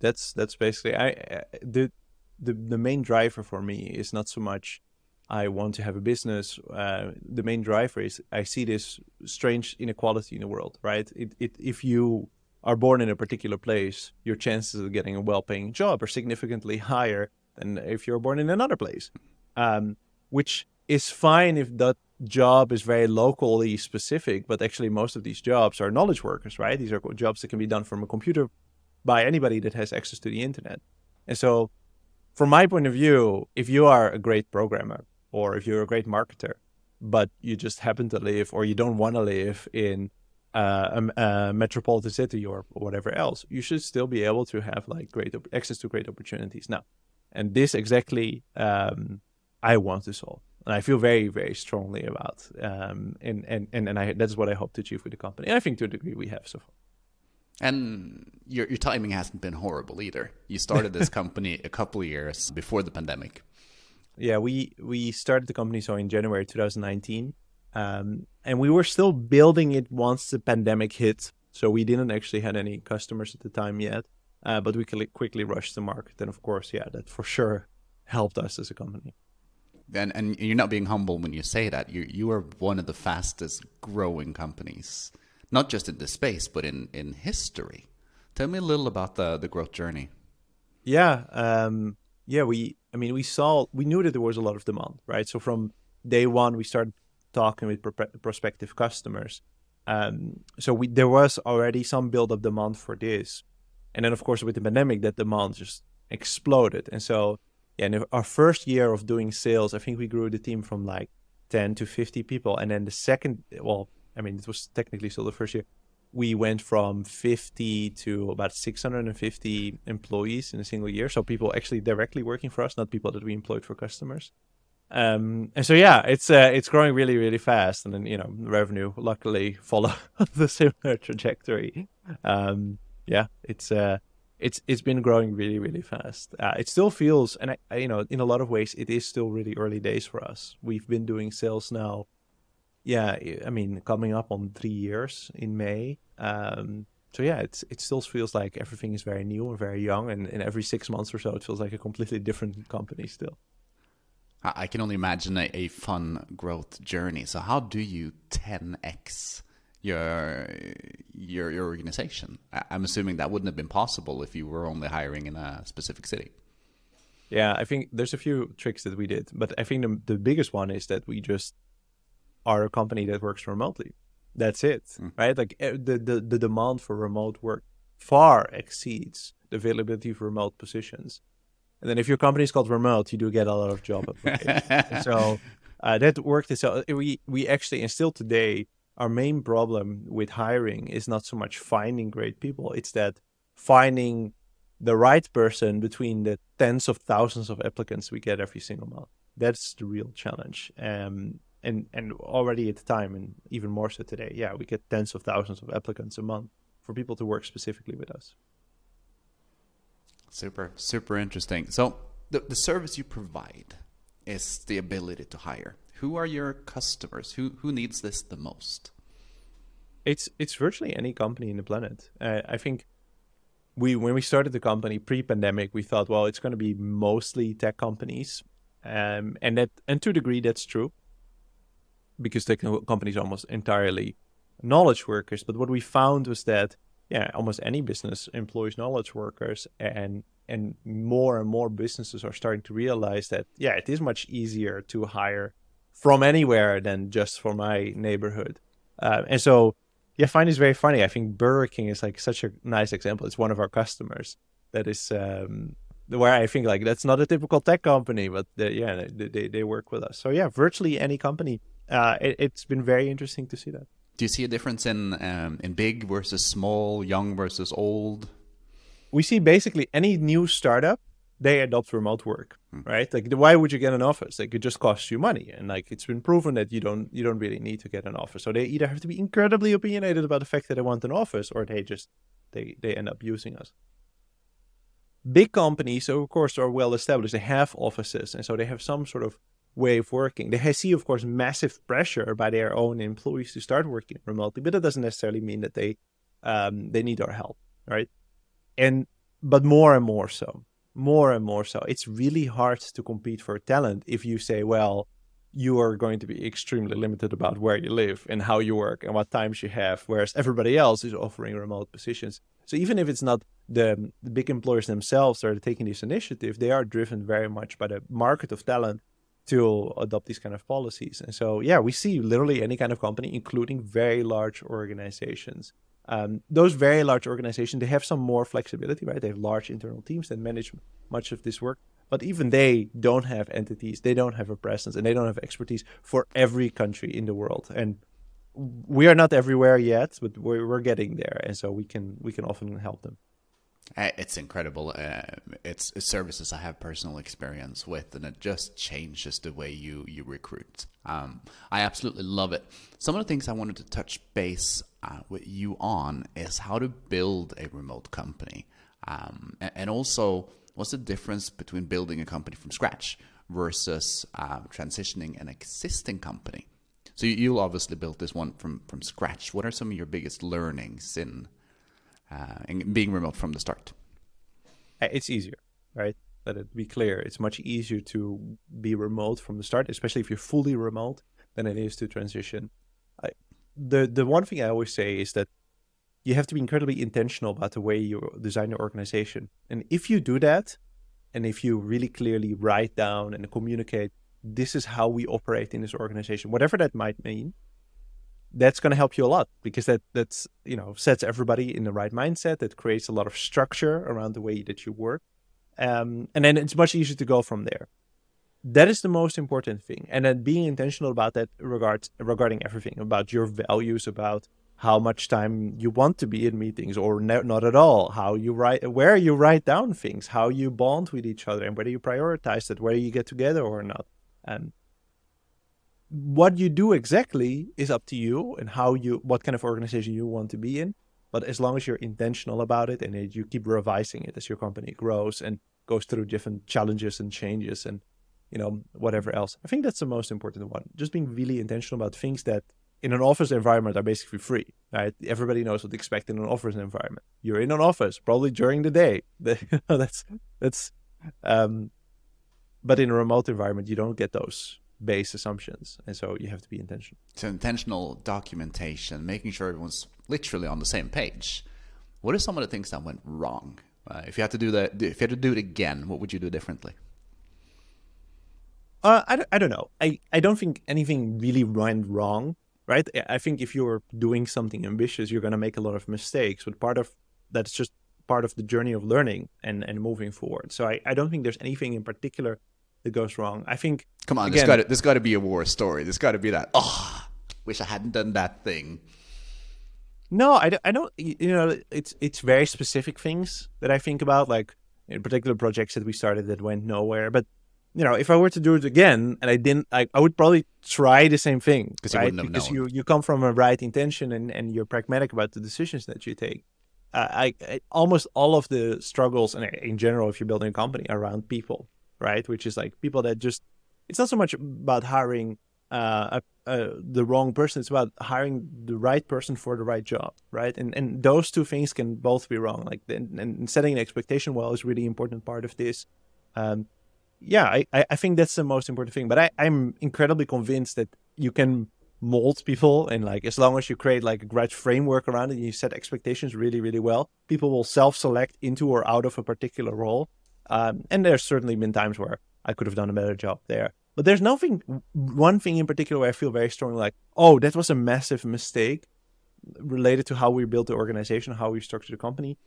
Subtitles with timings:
[0.00, 1.90] That's that's basically I the
[2.38, 4.82] the the main driver for me is not so much
[5.30, 6.58] I want to have a business.
[6.70, 11.10] Uh, the main driver is I see this strange inequality in the world, right?
[11.16, 12.28] It, it, if you
[12.64, 16.78] are born in a particular place, your chances of getting a well-paying job are significantly
[16.78, 19.10] higher than if you're born in another place,
[19.56, 19.96] um,
[20.30, 24.46] which is fine if that job is very locally specific.
[24.46, 26.78] But actually, most of these jobs are knowledge workers, right?
[26.78, 28.48] These are jobs that can be done from a computer
[29.04, 30.80] by anybody that has access to the internet.
[31.26, 31.70] And so,
[32.34, 35.86] from my point of view, if you are a great programmer or if you're a
[35.86, 36.54] great marketer,
[37.00, 40.10] but you just happen to live or you don't want to live in
[40.54, 44.84] uh, a, a, metropolitan city or whatever else, you should still be able to have
[44.86, 46.68] like great access to great opportunities.
[46.68, 46.84] Now,
[47.32, 49.20] and this exactly um,
[49.62, 53.88] I want to solve, and I feel very very strongly about, um, and and and
[53.88, 55.48] and I that's what I hope to achieve with the company.
[55.48, 56.68] And I think to a degree we have so far.
[57.60, 60.32] And your your timing hasn't been horrible either.
[60.48, 63.42] You started this company a couple of years before the pandemic.
[64.16, 67.34] Yeah, we we started the company so in January 2019,
[67.74, 71.32] um, and we were still building it once the pandemic hit.
[71.52, 74.04] So we didn't actually had any customers at the time yet,
[74.44, 76.20] uh, but we quickly rushed the market.
[76.20, 77.68] And of course, yeah, that for sure
[78.04, 79.14] helped us as a company.
[79.94, 81.90] And and you're not being humble when you say that.
[81.90, 85.12] You you are one of the fastest growing companies,
[85.50, 87.88] not just in this space, but in in history.
[88.34, 90.08] Tell me a little about the the growth journey.
[90.82, 91.96] Yeah, um,
[92.26, 92.44] yeah.
[92.44, 95.28] We I mean, we saw we knew that there was a lot of demand, right?
[95.28, 95.72] So from
[96.06, 96.94] day one, we started
[97.32, 99.42] talking with pro- prospective customers.
[99.86, 103.42] Um, so we there was already some build up demand for this,
[103.94, 106.88] and then of course with the pandemic, that demand just exploded.
[106.92, 107.38] And so
[107.78, 110.84] yeah, in our first year of doing sales, I think we grew the team from
[110.84, 111.10] like
[111.48, 115.24] ten to fifty people, and then the second, well, I mean it was technically still
[115.24, 115.64] the first year.
[116.14, 121.08] We went from 50 to about 650 employees in a single year.
[121.08, 124.30] So people actually directly working for us, not people that we employed for customers.
[124.92, 128.30] Um, and so yeah, it's uh, it's growing really really fast, and then you know
[128.38, 129.94] revenue luckily follow
[130.36, 131.88] the similar trajectory.
[132.22, 133.98] Um, yeah, it's uh,
[134.38, 136.34] it's it's been growing really really fast.
[136.38, 138.90] Uh, it still feels, and I, I, you know in a lot of ways it
[138.90, 140.56] is still really early days for us.
[140.60, 142.06] We've been doing sales now.
[142.84, 143.16] Yeah,
[143.46, 146.00] I mean coming up on three years in May.
[146.18, 146.84] Um,
[147.14, 150.26] so yeah, it's it still feels like everything is very new and very young, and,
[150.26, 153.38] and every six months or so, it feels like a completely different company still.
[154.44, 157.24] I can only imagine a, a fun growth journey.
[157.24, 159.42] So how do you 10x
[159.80, 160.48] your
[161.14, 162.38] your your organization?
[162.70, 166.06] I'm assuming that wouldn't have been possible if you were only hiring in a specific
[166.06, 166.32] city.
[167.30, 170.18] Yeah, I think there's a few tricks that we did, but I think the the
[170.18, 171.54] biggest one is that we just
[172.44, 173.92] are a company that works remotely.
[174.34, 175.12] That's it, mm.
[175.16, 175.36] right?
[175.36, 177.64] Like eh, the, the the demand for remote work
[177.98, 181.20] far exceeds the availability of remote positions.
[181.82, 184.08] And then if your company is called remote, you do get a lot of job
[184.24, 185.04] applications.
[185.04, 185.40] so
[185.82, 186.84] uh, that worked itself.
[186.88, 191.58] We we actually and still today, our main problem with hiring is not so much
[191.58, 192.72] finding great people.
[192.72, 193.18] It's that
[193.56, 194.32] finding
[194.80, 199.08] the right person between the tens of thousands of applicants we get every single month.
[199.36, 200.72] That's the real challenge.
[200.78, 204.88] Um, and and already at the time, and even more so today, yeah, we get
[204.88, 206.50] tens of thousands of applicants a month
[206.84, 208.34] for people to work specifically with us.
[210.32, 211.70] Super, super interesting.
[211.70, 211.96] So
[212.30, 213.74] the, the service you provide
[214.24, 215.76] is the ability to hire.
[215.96, 217.34] Who are your customers?
[217.34, 218.92] Who who needs this the most?
[220.06, 222.08] It's it's virtually any company in the planet.
[222.18, 222.86] Uh, I think
[223.76, 227.52] we when we started the company pre-pandemic, we thought, well, it's going to be mostly
[227.52, 228.42] tech companies,
[228.86, 230.92] um, and that and to a degree that's true
[232.18, 234.16] because tech companies are almost entirely
[234.62, 235.44] knowledge workers.
[235.44, 236.76] But what we found was that
[237.12, 242.62] yeah, almost any business employs knowledge workers, and and more and more businesses are starting
[242.62, 245.52] to realize that yeah, it is much easier to hire
[245.92, 248.58] from anywhere than just for my neighborhood.
[248.98, 249.74] Uh, and so
[250.16, 251.04] yeah, Find is very funny.
[251.04, 253.26] I think Burger King is like such a nice example.
[253.26, 254.38] It's one of our customers
[254.72, 255.76] that is um,
[256.08, 259.64] where I think like that's not a typical tech company, but they, yeah, they, they,
[259.64, 260.18] work with us.
[260.18, 261.60] So yeah, virtually any company.
[261.90, 263.86] Uh, it, has been very interesting to see that.
[264.16, 268.28] Do you see a difference in um, in big versus small, young versus old?
[269.10, 271.00] We see basically any new startup
[271.42, 272.86] they adopt remote work, mm.
[272.86, 273.12] right?
[273.12, 274.38] Like, why would you get an office?
[274.38, 277.24] Like, it just costs you money, and like it's been proven that you don't you
[277.24, 278.44] don't really need to get an office.
[278.44, 281.12] So they either have to be incredibly opinionated about the fact that they want an
[281.12, 282.08] office, or they just
[282.52, 283.72] they they end up using us.
[285.30, 287.32] Big companies, so of course, are well established.
[287.32, 289.36] They have offices, and so they have some sort of
[289.74, 290.50] way of working.
[290.50, 294.72] They see, of course, massive pressure by their own employees to start working remotely, but
[294.72, 295.96] that doesn't necessarily mean that they
[296.42, 298.08] um, they need our help, right?
[298.76, 299.06] And
[299.42, 300.64] but more and more so
[300.94, 301.80] more and more so.
[301.88, 305.08] It's really hard to compete for talent if you say, well,
[305.54, 309.04] you are going to be extremely limited about where you live and how you work
[309.04, 312.40] and what times you have, whereas everybody else is offering remote positions.
[312.64, 316.58] So even if it's not the, the big employers themselves that are taking this initiative,
[316.58, 319.02] they are driven very much by the market of talent
[319.46, 321.20] to adopt these kind of policies.
[321.24, 325.72] And so, yeah, we see literally any kind of company, including very large organizations,
[326.08, 329.20] um, those very large organizations they have some more flexibility right?
[329.20, 330.72] They have large internal teams that manage
[331.10, 331.78] much of this work.
[332.10, 334.00] But even they don't have entities.
[334.00, 337.32] They don't have a presence and they don't have expertise for every country in the
[337.32, 337.68] world.
[337.74, 337.96] And
[338.54, 341.40] we are not everywhere yet but we're, we're getting there.
[341.44, 343.16] And so we can we can often help them
[343.96, 344.94] it's incredible.
[344.96, 345.22] Uh,
[345.64, 350.24] it's, services I have personal experience with, and it just changes the way you you
[350.24, 350.86] recruit.
[351.04, 352.64] Um, I absolutely love it.
[352.98, 356.78] Some of the things I wanted to touch base uh, with you on is how
[356.78, 358.66] to build a remote company,
[359.06, 363.18] um, and, and, also what's the difference between building a company from scratch
[363.50, 366.66] versus uh, transitioning an existing company.
[367.14, 369.52] So you, you obviously built this one from from scratch.
[369.52, 371.48] What are some of your biggest learnings in
[372.32, 373.92] uh, and being remote from the start.
[375.00, 375.58] Uh, it's easier,
[375.94, 376.16] right?
[376.46, 377.20] Let it be clear.
[377.20, 378.18] It's much easier to
[378.80, 381.22] be remote from the start, especially if you're fully remote,
[381.54, 382.70] than it is to transition.
[383.22, 383.30] I,
[383.76, 385.48] the the one thing I always say is that
[386.24, 389.48] you have to be incredibly intentional about the way you design your organization.
[389.70, 390.76] And if you do that,
[391.34, 394.12] and if you really clearly write down and communicate,
[394.44, 397.54] this is how we operate in this organization, whatever that might mean,
[398.54, 401.84] that's going to help you a lot because that that's you know sets everybody in
[401.84, 402.58] the right mindset.
[402.58, 405.22] That creates a lot of structure around the way that you work.
[405.78, 407.88] Um, and then it's much easier to go from there.
[408.64, 410.06] That is the most important thing.
[410.10, 415.28] And then being intentional about that regards regarding everything about your values about how much
[415.28, 418.10] time you want to be in meetings or ne- not at all.
[418.10, 421.76] How you write where you write down things how you bond with each other and
[421.76, 424.06] whether you prioritize it whether you get together or not.
[424.44, 424.72] And
[426.12, 430.12] what you do exactly is up to you and how you what kind of organization
[430.12, 430.94] you want to be in.
[431.30, 434.58] But as long as you're intentional about it and you keep revising it as your
[434.58, 438.02] company grows and goes through different challenges and changes and
[438.50, 439.56] you know whatever else.
[439.64, 440.84] I think that's the most important one.
[440.94, 442.64] Just being really intentional about things that
[443.00, 445.14] in an office environment are basically free right?
[445.26, 447.24] Everybody knows what to expect in an office environment.
[447.40, 449.22] You're in an office probably during the day.
[449.88, 450.24] That's
[450.60, 450.92] that's
[451.42, 451.90] um
[452.84, 456.62] but in a remote environment you don't get those base assumptions and so you have
[456.62, 457.18] to be intentional.
[457.34, 461.64] So intentional documentation making sure everyone's literally on the same page.
[462.20, 463.78] What are some of the things that went wrong?
[464.08, 466.20] Uh, if you had to do that if you had to do it again what
[466.20, 466.92] would you do differently?
[469.04, 469.90] Uh, I, I don't know.
[470.00, 472.56] I, I don't think anything really went wrong
[472.86, 473.08] right?
[473.28, 476.64] I think if you're doing something ambitious you're going to make a lot of mistakes
[476.64, 477.10] but part of
[477.50, 477.92] that's just
[478.26, 480.72] part of the journey of learning and, and moving forward.
[480.72, 482.58] So I, I don't think there's anything in particular
[483.02, 483.64] that goes wrong.
[483.66, 484.06] I think.
[484.26, 486.04] Come on, again, there's got to be a war story.
[486.04, 486.70] There's got to be that.
[486.74, 487.26] Oh,
[487.64, 489.00] wish I hadn't done that thing.
[490.30, 491.12] No, I, I don't.
[491.18, 494.74] You know, it's it's very specific things that I think about, like
[495.08, 497.30] in particular projects that we started that went nowhere.
[497.30, 497.46] But
[497.94, 500.36] you know, if I were to do it again and I didn't, I, I would
[500.36, 502.32] probably try the same thing, right?
[502.32, 502.74] You because known.
[502.74, 506.26] you you come from a right intention and and you're pragmatic about the decisions that
[506.26, 506.64] you take.
[507.14, 510.72] Uh, I, I, almost all of the struggles and in general, if you're building a
[510.72, 511.88] company around people,
[512.22, 512.48] right?
[512.48, 513.62] Which is like people that just
[514.08, 515.58] it's not so much about hiring
[515.90, 520.76] uh, the wrong person; it's about hiring the right person for the right job, right?
[520.78, 522.84] And and those two things can both be wrong.
[522.90, 526.06] Like and, and setting an expectation well is really important part of this.
[526.56, 526.86] Um,
[527.40, 529.26] yeah, I, I think that's the most important thing.
[529.28, 531.88] But I, I'm incredibly convinced that you can
[532.22, 535.54] mold people and like as long as you create like a grudge framework around it
[535.54, 539.42] and you set expectations really really well people will self-select into or out of a
[539.42, 540.28] particular role
[540.70, 543.92] um, and there's certainly been times where I could have done a better job there.
[544.14, 547.74] But there's nothing, one thing in particular where I feel very strongly like, oh, that
[547.74, 549.04] was a massive mistake.
[549.78, 552.58] related to how we built the organization, how we structured the company.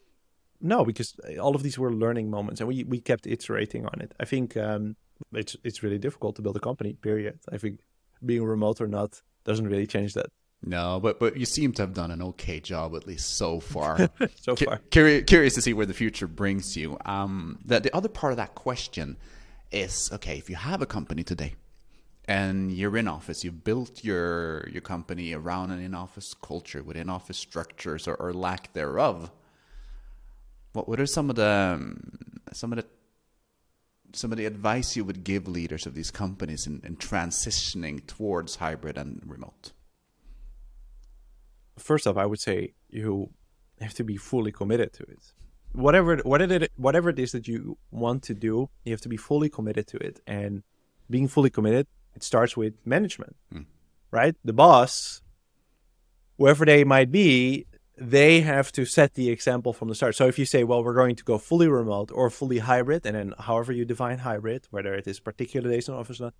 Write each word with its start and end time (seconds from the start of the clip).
No, 0.62 0.86
because 0.86 1.16
all 1.42 1.56
of 1.56 1.64
these 1.64 1.78
were 1.78 1.94
learning 1.94 2.30
moments, 2.30 2.62
and 2.62 2.68
we 2.68 2.84
we 2.86 3.00
kept 3.00 3.28
iterating 3.28 3.86
on 3.86 4.02
it. 4.02 4.14
I 4.20 4.26
think 4.26 4.56
um, 4.56 4.96
it's 5.34 5.56
it's 5.64 5.84
really 5.84 6.00
difficult 6.00 6.36
to 6.38 6.42
build 6.42 6.56
a 6.56 6.60
company. 6.60 6.94
Period. 6.94 7.40
I 7.52 7.58
think 7.58 7.82
being 8.26 8.44
remote 8.44 8.82
or 8.82 8.88
not 8.88 9.22
doesn't 9.44 9.68
really 9.68 9.88
change 9.88 10.14
that. 10.14 10.28
No, 10.68 11.00
but 11.00 11.20
but 11.20 11.38
you 11.38 11.46
seem 11.46 11.74
to 11.74 11.84
have 11.84 11.94
done 11.94 12.10
an 12.10 12.24
okay 12.24 12.60
job 12.60 12.96
at 12.96 13.06
least 13.06 13.38
so 13.38 13.60
far. 13.60 14.10
so 14.42 14.56
far, 14.56 14.80
curious, 14.90 15.24
curious 15.26 15.54
to 15.54 15.62
see 15.62 15.74
where 15.74 15.86
the 15.86 15.94
future 15.94 16.28
brings 16.28 16.76
you. 16.76 16.98
Um, 17.06 17.60
the 17.64 17.80
the 17.80 17.96
other 17.96 18.10
part 18.10 18.34
of 18.34 18.38
that 18.38 18.56
question 18.56 19.18
is 19.72 20.10
okay. 20.12 20.40
If 20.40 20.50
you 20.50 20.56
have 20.56 20.82
a 20.82 20.88
company 20.88 21.24
today, 21.24 21.54
and 22.28 22.72
you're 22.72 22.98
in 22.98 23.08
office, 23.08 23.44
you've 23.44 23.64
built 23.64 24.04
your 24.04 24.68
your 24.70 24.82
company 24.82 25.34
around 25.34 25.70
an 25.70 25.80
in 25.80 25.94
office 25.94 26.34
culture 26.34 26.82
with 26.82 26.98
in 26.98 27.10
office 27.10 27.38
structures 27.38 28.08
or, 28.08 28.16
or 28.16 28.34
lack 28.34 28.74
thereof. 28.74 29.30
What 30.74 30.90
what 30.90 31.00
are 31.00 31.06
some 31.06 31.30
of 31.30 31.36
the 31.36 31.96
some 32.54 32.74
of 32.74 32.78
the 32.78 32.86
some 34.14 34.32
of 34.32 34.40
the 34.40 34.46
advice 34.48 34.96
you 34.96 35.06
would 35.06 35.24
give 35.24 35.48
leaders 35.48 35.86
of 35.86 35.94
these 35.94 36.10
companies 36.10 36.66
in, 36.66 36.82
in 36.84 36.96
transitioning 36.96 38.08
towards 38.08 38.56
hybrid 38.56 38.98
and 38.98 39.22
remote? 39.28 39.74
First 41.78 42.08
off, 42.08 42.18
I 42.18 42.26
would 42.26 42.40
say 42.40 42.74
you 42.90 43.32
have 43.82 43.94
to 43.96 44.04
be 44.04 44.18
fully 44.18 44.52
committed 44.52 44.94
to 44.94 45.04
it. 45.04 45.34
Whatever 45.74 46.18
whatever 46.18 46.54
it, 46.54 46.72
whatever 46.78 47.10
it 47.10 47.20
is 47.20 47.34
that 47.34 47.48
you 47.48 47.78
want 47.92 48.24
to 48.24 48.34
do, 48.34 48.70
you 48.86 48.92
have 48.94 49.02
to 49.02 49.10
be 49.10 49.18
fully 49.18 49.50
committed 49.50 49.88
to 49.88 49.98
it. 49.98 50.22
And 50.26 50.64
being 51.10 51.28
fully 51.28 51.50
committed, 51.50 51.88
it 52.16 52.24
starts 52.24 52.56
with 52.56 52.74
management, 52.86 53.36
mm. 53.54 53.66
right? 54.10 54.36
The 54.44 54.54
boss, 54.54 55.22
whoever 56.38 56.66
they 56.66 56.86
might 56.86 57.12
be, 57.12 57.66
they 57.98 58.42
have 58.42 58.72
to 58.74 58.86
set 58.86 59.14
the 59.14 59.30
example 59.30 59.74
from 59.74 59.88
the 59.90 59.96
start. 59.96 60.16
So 60.16 60.28
if 60.28 60.40
you 60.40 60.46
say, 60.46 60.64
well, 60.64 60.84
we're 60.84 60.94
going 60.94 61.16
to 61.16 61.24
go 61.24 61.38
fully 61.38 61.68
remote 61.68 62.12
or 62.14 62.30
fully 62.30 62.60
hybrid, 62.60 63.06
and 63.06 63.16
then 63.16 63.34
however 63.40 63.72
you 63.72 63.86
define 63.86 64.20
hybrid, 64.20 64.68
whether 64.72 64.94
it 64.94 65.08
is 65.08 65.20
particular 65.20 65.70
days 65.70 65.88
in 65.88 65.94
office 65.94 66.20
or 66.20 66.26
not, 66.26 66.34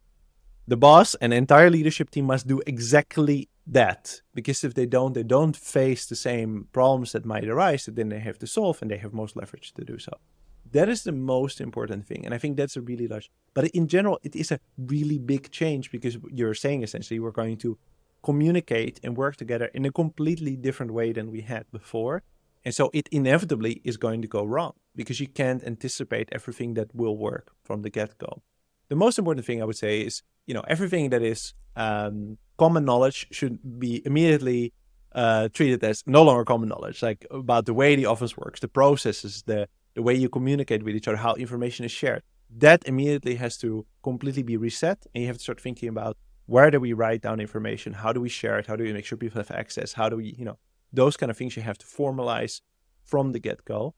the 0.68 0.78
boss 0.78 1.16
and 1.16 1.34
entire 1.34 1.70
leadership 1.70 2.10
team 2.10 2.26
must 2.26 2.48
do 2.48 2.62
exactly 2.66 3.50
that. 3.68 4.22
Because 4.34 4.64
if 4.64 4.74
they 4.74 4.86
don't, 4.86 5.14
they 5.14 5.24
don't 5.24 5.56
face 5.56 6.06
the 6.06 6.16
same 6.16 6.68
problems 6.72 7.12
that 7.12 7.26
might 7.26 7.48
arise 7.48 7.86
that 7.86 7.96
then 7.96 8.10
they 8.10 8.20
have 8.20 8.40
to 8.40 8.48
solve 8.48 8.82
and 8.82 8.92
they 8.92 8.98
have 8.98 9.14
most 9.14 9.36
leverage 9.36 9.74
to 9.74 9.84
do 9.84 9.98
so. 9.98 10.14
That 10.72 10.90
is 10.90 11.04
the 11.04 11.12
most 11.12 11.62
important 11.62 12.06
thing. 12.06 12.26
And 12.26 12.34
I 12.34 12.38
think 12.38 12.58
that's 12.58 12.76
a 12.76 12.82
really 12.82 13.08
large, 13.08 13.32
but 13.54 13.68
in 13.68 13.88
general, 13.88 14.20
it 14.24 14.36
is 14.36 14.52
a 14.52 14.60
really 14.78 15.20
big 15.20 15.52
change 15.52 15.92
because 15.92 16.18
you're 16.32 16.54
saying 16.54 16.84
essentially 16.84 17.20
we're 17.20 17.32
going 17.32 17.58
to 17.58 17.78
communicate 18.24 19.00
and 19.04 19.16
work 19.16 19.36
together 19.36 19.70
in 19.74 19.86
a 19.86 19.92
completely 19.92 20.56
different 20.56 20.92
way 20.92 21.14
than 21.14 21.32
we 21.32 21.42
had 21.42 21.72
before. 21.72 22.24
And 22.66 22.74
so 22.74 22.90
it 22.94 23.08
inevitably 23.12 23.82
is 23.84 23.98
going 23.98 24.24
to 24.24 24.28
go 24.28 24.44
wrong 24.44 24.74
because 24.96 25.20
you 25.20 25.28
can't 25.28 25.64
anticipate 25.64 26.30
everything 26.32 26.74
that 26.74 26.94
will 26.96 27.16
work 27.16 27.52
from 27.64 27.84
the 27.84 27.92
get 27.92 28.18
go. 28.18 28.42
The 28.90 28.96
most 28.96 29.20
important 29.20 29.46
thing 29.46 29.62
I 29.62 29.66
would 29.66 29.78
say 29.78 30.02
is, 30.02 30.24
you 30.48 30.56
know, 30.56 30.64
everything 30.68 31.12
that 31.12 31.22
is 31.22 31.54
um, 31.76 32.38
common 32.58 32.86
knowledge 32.86 33.28
should 33.32 33.80
be 33.80 34.02
immediately 34.06 34.74
uh, 35.14 35.50
treated 35.50 35.84
as 35.84 36.04
no 36.06 36.24
longer 36.24 36.44
common 36.44 36.70
knowledge, 36.70 37.02
like 37.02 37.26
about 37.32 37.66
the 37.66 37.74
way 37.74 37.96
the 37.96 38.06
office 38.06 38.38
works, 38.38 38.60
the 38.60 38.68
processes, 38.68 39.44
the 39.46 39.68
the 39.94 40.02
way 40.02 40.14
you 40.14 40.28
communicate 40.28 40.84
with 40.84 40.94
each 40.94 41.08
other, 41.08 41.18
how 41.18 41.36
information 41.36 41.86
is 41.86 41.92
shared. 41.92 42.22
That 42.50 42.86
immediately 42.86 43.36
has 43.36 43.58
to 43.60 43.86
completely 44.04 44.44
be 44.44 44.58
reset, 44.58 45.06
and 45.14 45.22
you 45.22 45.28
have 45.28 45.38
to 45.38 45.44
start 45.44 45.62
thinking 45.62 45.88
about 45.88 46.18
where 46.46 46.70
do 46.70 46.80
we 46.80 46.94
write 46.94 47.22
down 47.22 47.40
information 47.40 47.94
how 47.94 48.14
do 48.14 48.22
we 48.22 48.30
share 48.30 48.60
it 48.60 48.68
how 48.68 48.76
do 48.76 48.84
we 48.84 48.94
make 48.94 49.06
sure 49.06 49.18
people 49.18 49.40
have 49.40 49.52
access 49.52 49.94
how 49.94 50.10
do 50.10 50.18
we 50.18 50.36
you 50.38 50.46
know 50.46 50.58
those 50.94 51.18
kind 51.18 51.30
of 51.30 51.38
things 51.38 51.56
you 51.56 51.62
have 51.62 51.78
to 51.78 51.86
formalize 51.86 52.62
from 53.04 53.32
the 53.32 53.40
get-go 53.40 53.94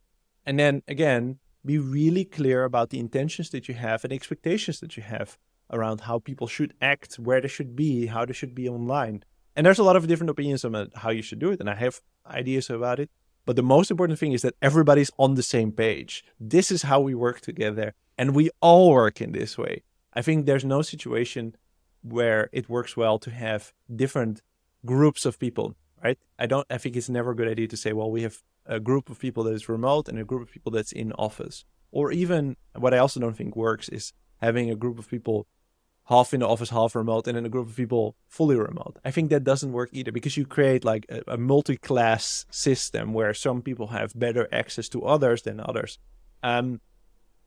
and 0.45 0.59
then 0.59 0.81
again 0.87 1.39
be 1.65 1.77
really 1.77 2.23
clear 2.23 2.63
about 2.63 2.89
the 2.89 2.99
intentions 2.99 3.49
that 3.49 3.67
you 3.67 3.75
have 3.75 4.03
and 4.03 4.13
expectations 4.13 4.79
that 4.79 4.95
you 4.95 5.03
have 5.03 5.37
around 5.71 6.01
how 6.01 6.19
people 6.19 6.47
should 6.47 6.73
act 6.81 7.15
where 7.15 7.41
they 7.41 7.47
should 7.47 7.75
be 7.75 8.07
how 8.07 8.25
they 8.25 8.33
should 8.33 8.55
be 8.55 8.69
online 8.69 9.23
and 9.55 9.65
there's 9.65 9.79
a 9.79 9.83
lot 9.83 9.95
of 9.95 10.07
different 10.07 10.29
opinions 10.29 10.63
on 10.63 10.89
how 10.95 11.09
you 11.09 11.21
should 11.21 11.39
do 11.39 11.51
it 11.51 11.59
and 11.59 11.69
i 11.69 11.75
have 11.75 12.01
ideas 12.25 12.69
about 12.69 12.99
it 12.99 13.09
but 13.45 13.55
the 13.55 13.63
most 13.63 13.89
important 13.89 14.19
thing 14.19 14.33
is 14.33 14.41
that 14.41 14.55
everybody's 14.61 15.11
on 15.17 15.35
the 15.35 15.43
same 15.43 15.71
page 15.71 16.23
this 16.39 16.71
is 16.71 16.83
how 16.83 16.99
we 16.99 17.13
work 17.13 17.41
together 17.41 17.93
and 18.17 18.35
we 18.35 18.49
all 18.61 18.91
work 18.91 19.21
in 19.21 19.31
this 19.31 19.57
way 19.57 19.83
i 20.13 20.21
think 20.21 20.45
there's 20.45 20.65
no 20.65 20.81
situation 20.81 21.55
where 22.01 22.49
it 22.51 22.69
works 22.69 22.95
well 22.95 23.19
to 23.19 23.31
have 23.31 23.73
different 23.93 24.41
groups 24.85 25.25
of 25.25 25.39
people, 25.39 25.75
right? 26.03 26.17
I 26.37 26.45
don't. 26.45 26.65
I 26.69 26.77
think 26.77 26.95
it's 26.95 27.09
never 27.09 27.31
a 27.31 27.35
good 27.35 27.47
idea 27.47 27.67
to 27.67 27.77
say, 27.77 27.93
well, 27.93 28.11
we 28.11 28.23
have 28.23 28.37
a 28.65 28.79
group 28.79 29.09
of 29.09 29.19
people 29.19 29.43
that 29.43 29.53
is 29.53 29.69
remote 29.69 30.09
and 30.09 30.19
a 30.19 30.25
group 30.25 30.41
of 30.41 30.51
people 30.51 30.71
that's 30.71 30.91
in 30.91 31.11
office. 31.13 31.65
Or 31.91 32.11
even 32.11 32.57
what 32.75 32.93
I 32.93 32.97
also 32.97 33.19
don't 33.19 33.35
think 33.35 33.55
works 33.55 33.89
is 33.89 34.13
having 34.41 34.69
a 34.69 34.75
group 34.75 34.99
of 34.99 35.09
people 35.09 35.47
half 36.07 36.33
in 36.33 36.39
the 36.39 36.47
office, 36.47 36.69
half 36.69 36.95
remote, 36.95 37.27
and 37.27 37.35
then 37.35 37.45
a 37.45 37.49
group 37.49 37.67
of 37.67 37.75
people 37.75 38.15
fully 38.27 38.55
remote. 38.55 38.97
I 39.03 39.11
think 39.11 39.29
that 39.29 39.43
doesn't 39.43 39.73
work 39.73 39.89
either 39.91 40.11
because 40.11 40.37
you 40.37 40.45
create 40.45 40.85
like 40.85 41.05
a, 41.09 41.33
a 41.33 41.37
multi-class 41.37 42.45
system 42.49 43.13
where 43.13 43.33
some 43.33 43.61
people 43.61 43.87
have 43.87 44.17
better 44.17 44.47
access 44.51 44.87
to 44.89 45.05
others 45.05 45.41
than 45.41 45.59
others. 45.59 45.99
Um, 46.43 46.79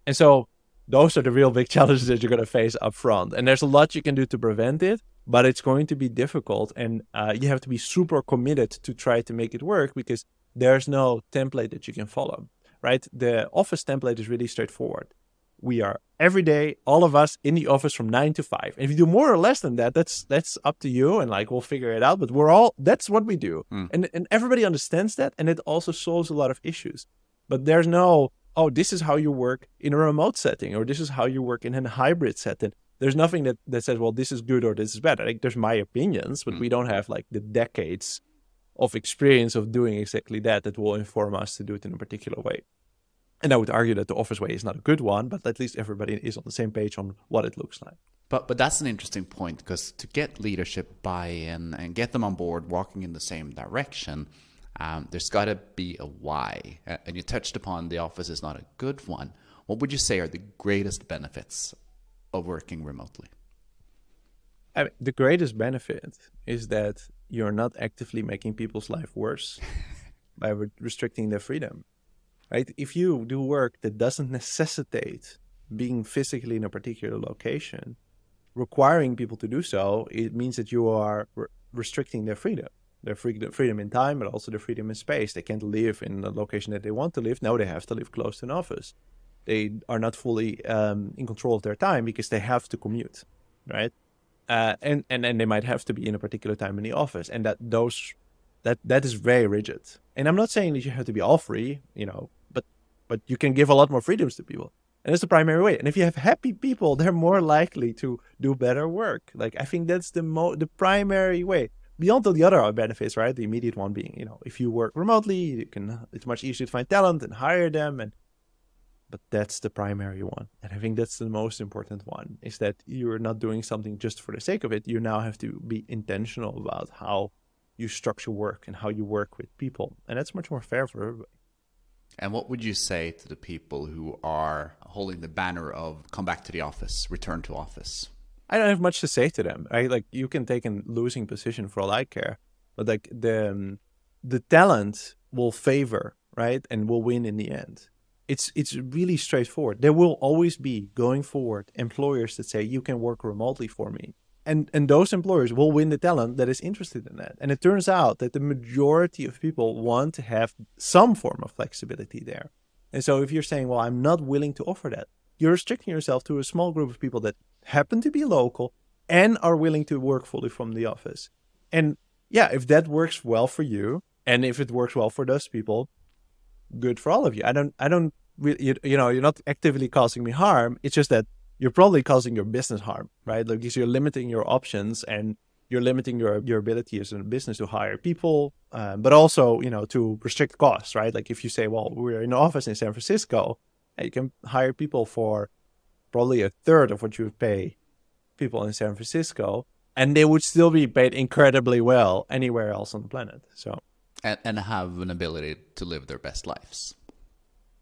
and 0.07 0.15
so 0.17 0.49
those 0.87 1.17
are 1.17 1.23
the 1.23 1.31
real 1.31 1.51
big 1.51 1.69
challenges 1.77 2.07
that 2.09 2.23
you're 2.23 2.31
going 2.31 2.41
to 2.41 2.47
face 2.47 2.77
up 2.83 2.95
front. 2.95 3.33
And 3.33 3.49
there's 3.49 3.63
a 3.63 3.67
lot 3.67 3.95
you 3.95 4.03
can 4.03 4.15
do 4.15 4.27
to 4.27 4.39
prevent 4.39 4.83
it, 4.83 5.01
but 5.27 5.47
it's 5.47 5.63
going 5.63 5.87
to 5.87 5.97
be 5.97 6.09
difficult. 6.11 6.73
And 6.77 7.03
uh, 7.15 7.33
you 7.41 7.49
have 7.49 7.63
to 7.63 7.69
be 7.69 7.79
super 7.79 8.21
committed 8.21 8.71
to 8.71 8.93
try 8.93 9.23
to 9.23 9.33
make 9.33 9.55
it 9.55 9.63
work 9.63 9.95
because 9.95 10.27
there's 10.55 10.87
no 10.87 11.23
template 11.33 11.71
that 11.71 11.89
you 11.89 11.95
can 11.95 12.07
follow, 12.07 12.49
right? 12.83 13.07
The 13.13 13.49
office 13.53 13.85
template 13.85 14.19
is 14.19 14.29
really 14.29 14.49
straightforward. 14.49 15.15
We 15.63 15.83
are 15.83 16.01
every 16.19 16.43
day, 16.43 16.77
all 16.85 17.03
of 17.03 17.17
us 17.17 17.39
in 17.43 17.55
the 17.55 17.67
office 17.67 17.95
from 17.95 18.09
nine 18.09 18.35
to 18.35 18.43
five. 18.43 18.75
And 18.77 18.85
if 18.85 18.91
you 18.91 18.97
do 18.97 19.07
more 19.07 19.33
or 19.33 19.39
less 19.39 19.61
than 19.61 19.77
that, 19.77 19.95
that's 19.95 20.25
that's 20.25 20.59
up 20.65 20.79
to 20.81 20.89
you, 20.89 21.21
and 21.21 21.31
like 21.31 21.51
we'll 21.51 21.61
figure 21.61 21.93
it 21.93 22.03
out. 22.03 22.19
But 22.21 22.31
we're 22.31 22.51
all 22.51 22.75
that's 22.79 23.09
what 23.09 23.25
we 23.25 23.37
do, 23.37 23.65
mm. 23.73 23.89
and 23.93 24.09
and 24.13 24.27
everybody 24.31 24.65
understands 24.65 25.17
that, 25.17 25.35
and 25.39 25.49
it 25.49 25.59
also 25.61 25.93
solves 25.93 26.31
a 26.31 26.35
lot 26.35 26.51
of 26.51 26.61
issues. 26.63 27.07
But 27.49 27.65
there's 27.65 27.87
no 27.87 28.33
oh, 28.57 28.71
this 28.71 28.93
is 28.93 29.03
how 29.03 29.17
you 29.17 29.31
work 29.31 29.69
in 29.79 29.93
a 29.93 29.97
remote 29.97 30.37
setting, 30.37 30.75
or 30.75 30.85
this 30.85 31.01
is 31.01 31.11
how 31.11 31.27
you 31.27 31.43
work 31.43 31.65
in 31.65 31.75
a 31.75 31.89
hybrid 31.89 32.39
setting. 32.39 32.73
There's 32.99 33.17
nothing 33.17 33.45
that, 33.45 33.59
that 33.67 33.85
says, 33.85 33.99
well, 33.99 34.13
this 34.13 34.31
is 34.31 34.43
good 34.43 34.65
or 34.65 34.75
this 34.75 34.93
is 34.93 35.01
bad. 35.01 35.21
I 35.21 35.25
think 35.25 35.41
there's 35.41 35.57
my 35.57 35.75
opinions, 35.75 36.45
but 36.45 36.55
mm. 36.55 36.61
we 36.61 36.69
don't 36.69 36.91
have 36.91 37.09
like 37.09 37.27
the 37.31 37.41
decades 37.41 38.21
of 38.79 38.95
experience 38.95 39.55
of 39.55 39.73
doing 39.73 39.95
exactly 39.95 40.41
that 40.41 40.65
that 40.65 40.77
will 40.77 40.95
inform 40.95 41.35
us 41.35 41.57
to 41.57 41.65
do 41.65 41.75
it 41.75 41.87
in 41.87 41.95
a 41.95 41.97
particular 41.97 42.43
way. 42.43 42.63
And 43.43 43.53
I 43.53 43.57
would 43.57 43.71
argue 43.71 43.95
that 43.95 44.09
the 44.09 44.15
office 44.15 44.41
way 44.41 44.51
is 44.51 44.65
not 44.65 44.77
a 44.77 44.81
good 44.81 45.01
one, 45.01 45.29
but 45.29 45.47
at 45.47 45.59
least 45.59 45.77
everybody 45.77 46.15
is 46.15 46.37
on 46.37 46.43
the 46.45 46.53
same 46.53 46.71
page 46.71 46.99
on 46.99 47.15
what 47.29 47.45
it 47.45 47.57
looks 47.57 47.81
like. 47.81 47.97
But 48.29 48.47
but 48.47 48.59
that's 48.59 48.81
an 48.81 48.87
interesting 48.87 49.25
point 49.25 49.59
because 49.59 49.93
to 49.93 50.07
get 50.07 50.41
leadership 50.41 51.03
buy-in 51.03 51.75
and 51.75 51.95
get 51.95 52.13
them 52.13 52.23
on 52.23 52.35
board, 52.35 52.71
walking 52.71 53.03
in 53.03 53.13
the 53.13 53.21
same 53.21 53.51
direction, 53.51 54.29
um, 54.79 55.09
there's 55.11 55.29
got 55.29 55.47
to 55.47 55.59
be 55.75 55.97
a 55.99 56.07
why. 56.07 56.81
And 56.87 57.17
you 57.17 57.23
touched 57.23 57.57
upon 57.57 57.89
the 57.89 57.99
office 57.99 58.29
is 58.29 58.43
not 58.43 58.57
a 58.57 58.65
good 58.79 59.07
one. 59.09 59.33
What 59.67 59.81
would 59.81 59.93
you 59.93 59.99
say 59.99 60.21
are 60.21 60.29
the 60.29 60.43
greatest 60.59 61.09
benefits 61.09 61.75
of 62.33 62.47
working 62.47 62.85
remotely? 62.85 63.29
I 64.77 64.85
mean, 64.85 64.93
the 65.01 65.13
greatest 65.13 65.59
benefit 65.59 66.17
is 66.47 66.69
that 66.69 67.03
you're 67.29 67.53
not 67.53 67.73
actively 67.79 68.23
making 68.23 68.55
people's 68.55 68.89
life 68.89 69.11
worse 69.15 69.61
by 70.39 70.51
re- 70.51 70.71
restricting 70.81 71.29
their 71.31 71.41
freedom. 71.41 71.85
Right? 72.51 72.71
If 72.77 72.97
you 72.97 73.25
do 73.27 73.41
work 73.41 73.75
that 73.83 73.97
doesn't 73.97 74.31
necessitate 74.31 75.39
being 75.75 76.03
physically 76.03 76.57
in 76.57 76.65
a 76.65 76.69
particular 76.69 77.17
location, 77.19 77.97
requiring 78.55 79.15
people 79.15 79.37
to 79.37 79.47
do 79.47 79.63
so, 79.63 80.09
it 80.11 80.35
means 80.35 80.57
that 80.57 80.73
you 80.73 80.89
are 80.89 81.29
re- 81.37 81.47
restricting 81.73 82.25
their 82.25 82.35
freedom 82.35 82.67
their 83.03 83.15
freedom 83.15 83.51
freedom 83.53 83.81
in 83.81 83.91
time, 83.91 84.19
but 84.19 84.29
also 84.29 84.51
their 84.51 84.61
freedom 84.61 84.91
in 84.91 84.95
space. 84.95 85.33
They 85.33 85.43
can't 85.43 85.63
live 85.63 86.03
in 86.03 86.21
the 86.21 86.31
location 86.31 86.73
that 86.73 86.83
they 86.83 86.91
want 86.91 87.15
to 87.15 87.21
live. 87.21 87.43
Now 87.43 87.57
they 87.57 87.67
have 87.67 87.87
to 87.87 87.95
live 87.95 88.13
close 88.13 88.39
to 88.39 88.47
an 88.47 88.51
office. 88.51 88.95
They 89.47 89.73
are 89.89 89.99
not 89.99 90.15
fully 90.15 90.65
um, 90.67 91.15
in 91.17 91.27
control 91.27 91.55
of 91.55 91.63
their 91.63 91.77
time 91.77 92.05
because 92.05 92.29
they 92.29 92.41
have 92.41 92.69
to 92.69 92.77
commute, 92.77 93.25
right? 93.67 93.93
Uh, 94.49 94.77
and 94.83 95.05
and 95.09 95.25
and 95.25 95.41
they 95.41 95.47
might 95.47 95.65
have 95.65 95.85
to 95.87 95.95
be 95.95 96.07
in 96.07 96.15
a 96.15 96.19
particular 96.19 96.57
time 96.57 96.77
in 96.77 96.85
the 96.85 96.93
office, 96.93 97.29
and 97.29 97.45
that 97.47 97.57
those 97.61 98.15
that 98.63 98.79
that 98.85 99.05
is 99.05 99.15
very 99.15 99.47
rigid. 99.47 99.81
And 100.15 100.29
I'm 100.29 100.37
not 100.37 100.51
saying 100.51 100.75
that 100.75 100.85
you 100.85 100.91
have 100.91 101.07
to 101.07 101.13
be 101.13 101.21
all 101.21 101.39
free, 101.39 101.81
you 101.95 102.05
know, 102.05 102.29
but 103.11 103.21
you 103.27 103.37
can 103.37 103.53
give 103.53 103.69
a 103.69 103.75
lot 103.75 103.91
more 103.91 104.01
freedoms 104.01 104.37
to 104.37 104.45
people. 104.45 104.73
And 105.05 105.13
it's 105.13 105.21
the 105.21 105.35
primary 105.37 105.63
way. 105.63 105.77
And 105.77 105.89
if 105.89 105.97
you 105.97 106.05
have 106.05 106.15
happy 106.15 106.53
people, 106.53 106.95
they're 106.99 107.25
more 107.29 107.43
likely 107.43 107.93
to 107.95 108.09
do 108.41 108.55
better 108.55 108.87
work. 108.89 109.33
Like 109.35 109.55
I 109.59 109.65
think 109.71 109.89
that's 109.89 110.11
the 110.13 110.23
mo 110.23 110.55
the 110.55 110.69
primary 110.85 111.43
way 111.53 111.65
beyond 111.99 112.27
all 112.27 112.33
the 112.33 112.45
other 112.45 112.73
benefits, 112.73 113.17
right? 113.17 113.35
The 113.35 113.49
immediate 113.51 113.77
one 113.77 113.93
being, 113.93 114.15
you 114.17 114.25
know, 114.25 114.39
if 114.47 114.55
you 114.61 114.71
work 114.71 114.93
remotely, 114.95 115.41
you 115.59 115.67
can 115.67 115.85
it's 116.13 116.29
much 116.33 116.45
easier 116.45 116.67
to 116.67 116.71
find 116.77 116.89
talent 116.89 117.23
and 117.25 117.35
hire 117.35 117.71
them 117.81 118.01
and 118.03 118.13
but 119.13 119.21
that's 119.31 119.59
the 119.59 119.71
primary 119.71 120.23
one. 120.23 120.47
And 120.63 120.73
I 120.73 120.79
think 120.83 120.97
that's 120.97 121.19
the 121.19 121.29
most 121.43 121.61
important 121.61 122.03
one 122.05 122.39
is 122.43 122.59
that 122.59 122.77
you're 122.87 123.19
not 123.19 123.41
doing 123.41 123.63
something 123.65 123.99
just 123.99 124.23
for 124.23 124.33
the 124.33 124.41
sake 124.41 124.63
of 124.63 124.73
it. 124.77 124.87
You 124.87 125.01
now 125.01 125.19
have 125.19 125.39
to 125.39 125.61
be 125.67 125.85
intentional 125.89 126.55
about 126.65 126.89
how 127.03 127.33
you 127.77 127.89
structure 127.89 128.31
work 128.31 128.61
and 128.69 128.77
how 128.77 128.89
you 128.89 129.05
work 129.05 129.37
with 129.37 129.49
people. 129.59 129.97
And 130.07 130.17
that's 130.17 130.33
much 130.33 130.49
more 130.49 130.61
fair 130.61 130.87
for 130.87 131.03
everybody. 131.03 131.40
And 132.21 132.33
what 132.33 132.51
would 132.51 132.63
you 132.63 132.75
say 132.75 133.13
to 133.13 133.29
the 133.29 133.35
people 133.35 133.87
who 133.87 134.21
are 134.23 134.77
holding 134.83 135.23
the 135.23 135.29
banner 135.29 135.73
of 135.73 136.05
come 136.13 136.27
back 136.27 136.45
to 136.45 136.53
the 136.53 136.61
office, 136.61 137.11
return 137.11 137.41
to 137.43 137.57
office? 137.57 138.11
I 138.51 138.59
don't 138.59 138.69
have 138.69 138.81
much 138.81 139.01
to 139.01 139.09
say 139.09 139.31
to 139.31 139.43
them. 139.43 139.67
I 139.71 139.87
like 139.87 140.05
you 140.13 140.29
can 140.29 140.45
take 140.45 140.67
a 140.67 140.83
losing 140.85 141.27
position 141.27 141.67
for 141.67 141.81
all 141.81 141.91
I 141.91 142.05
care, 142.05 142.39
but 142.77 142.87
like 142.87 143.09
the 143.11 143.51
um, 143.53 143.79
the 144.23 144.41
talent 144.41 145.15
will 145.33 145.51
favor 145.51 146.15
right 146.37 146.65
and 146.71 146.89
will 146.91 147.03
win 147.03 147.25
in 147.25 147.39
the 147.39 147.51
end. 147.51 147.89
It's 148.29 148.53
it's 148.55 148.75
really 148.77 149.17
straightforward. 149.17 149.81
There 149.81 149.95
will 149.95 150.19
always 150.21 150.59
be 150.59 150.91
going 150.95 151.23
forward 151.23 151.71
employers 151.75 152.37
that 152.37 152.47
say 152.47 152.61
you 152.63 152.83
can 152.83 153.01
work 153.01 153.25
remotely 153.25 153.67
for 153.67 153.91
me, 153.91 154.15
and 154.51 154.61
and 154.75 154.89
those 154.89 155.11
employers 155.19 155.53
will 155.59 155.73
win 155.79 155.91
the 155.91 156.05
talent 156.09 156.37
that 156.39 156.49
is 156.55 156.61
interested 156.61 157.03
in 157.11 157.17
that. 157.23 157.35
And 157.41 157.51
it 157.55 157.61
turns 157.61 157.89
out 157.89 158.15
that 158.19 158.33
the 158.33 158.47
majority 158.53 159.25
of 159.29 159.41
people 159.47 159.69
want 159.91 160.11
to 160.15 160.23
have 160.23 160.55
some 160.77 161.13
form 161.15 161.41
of 161.43 161.53
flexibility 161.53 162.21
there. 162.33 162.47
And 162.93 163.03
so 163.07 163.23
if 163.23 163.31
you're 163.33 163.51
saying, 163.53 163.67
well, 163.69 163.83
I'm 163.87 164.03
not 164.03 164.21
willing 164.33 164.55
to 164.55 164.65
offer 164.65 164.89
that, 164.91 165.07
you're 165.39 165.53
restricting 165.59 165.93
yourself 165.97 166.25
to 166.25 166.39
a 166.39 166.45
small 166.53 166.73
group 166.73 166.91
of 166.91 166.99
people 167.05 167.21
that 167.21 167.37
happen 167.77 168.01
to 168.01 168.11
be 168.11 168.25
local 168.25 168.67
and 169.09 169.39
are 169.49 169.57
willing 169.57 169.85
to 169.91 170.01
work 170.01 170.27
fully 170.27 170.49
from 170.49 170.73
the 170.73 170.87
office. 170.95 171.31
And 171.73 171.97
yeah, 172.29 172.49
if 172.53 172.67
that 172.67 172.89
works 172.89 173.25
well 173.25 173.47
for 173.47 173.63
you, 173.63 174.03
and 174.27 174.45
if 174.45 174.61
it 174.61 174.71
works 174.71 174.95
well 174.97 175.11
for 175.11 175.25
those 175.25 175.49
people, 175.49 175.89
good 176.79 176.99
for 177.01 177.11
all 177.11 177.25
of 177.27 177.35
you. 177.37 177.43
I 177.45 177.53
don't, 177.53 177.75
I 177.79 177.89
don't, 177.89 178.13
you, 178.39 178.75
you 178.83 178.97
know, 178.97 179.09
you're 179.09 179.29
not 179.31 179.41
actively 179.47 179.89
causing 179.89 180.23
me 180.25 180.31
harm. 180.31 180.79
It's 180.83 180.95
just 180.95 181.11
that 181.11 181.27
you're 181.61 181.71
probably 181.71 182.03
causing 182.03 182.35
your 182.35 182.47
business 182.47 182.81
harm, 182.81 183.11
right? 183.27 183.47
Like, 183.47 183.61
because 183.61 183.77
you're 183.77 183.87
limiting 183.87 184.31
your 184.31 184.51
options 184.51 185.05
and 185.05 185.37
you're 185.69 185.83
limiting 185.83 186.19
your 186.19 186.39
your 186.39 186.59
ability 186.59 186.99
as 186.99 187.13
a 187.13 187.19
business 187.19 187.59
to 187.59 187.67
hire 187.67 187.97
people, 187.97 188.53
um, 188.73 189.03
but 189.03 189.13
also, 189.13 189.61
you 189.61 189.71
know, 189.71 189.85
to 189.85 190.19
restrict 190.25 190.59
costs, 190.59 190.95
right? 190.95 191.15
Like, 191.15 191.31
if 191.31 191.45
you 191.45 191.51
say, 191.51 191.69
well, 191.69 191.93
we're 191.95 192.23
in 192.23 192.33
an 192.33 192.39
office 192.47 192.67
in 192.67 192.75
San 192.75 192.93
Francisco, 192.93 193.59
and 193.97 194.07
you 194.07 194.11
can 194.11 194.33
hire 194.47 194.73
people 194.73 195.05
for 195.05 195.51
probably 196.11 196.43
a 196.43 196.51
third 196.51 196.91
of 196.91 197.03
what 197.03 197.19
you 197.19 197.27
would 197.27 197.39
pay 197.39 197.77
people 198.39 198.65
in 198.65 198.73
San 198.73 198.95
Francisco, 198.95 199.67
and 199.95 200.17
they 200.17 200.25
would 200.25 200.43
still 200.43 200.71
be 200.71 200.87
paid 200.87 201.15
incredibly 201.15 201.81
well 201.81 202.27
anywhere 202.31 202.73
else 202.73 202.95
on 202.95 203.03
the 203.03 203.09
planet. 203.09 203.43
So 203.55 203.79
and, 204.25 204.39
and 204.45 204.59
have 204.59 204.99
an 204.99 205.11
ability 205.11 205.57
to 205.77 205.85
live 205.85 206.07
their 206.07 206.19
best 206.19 206.47
lives. 206.47 206.95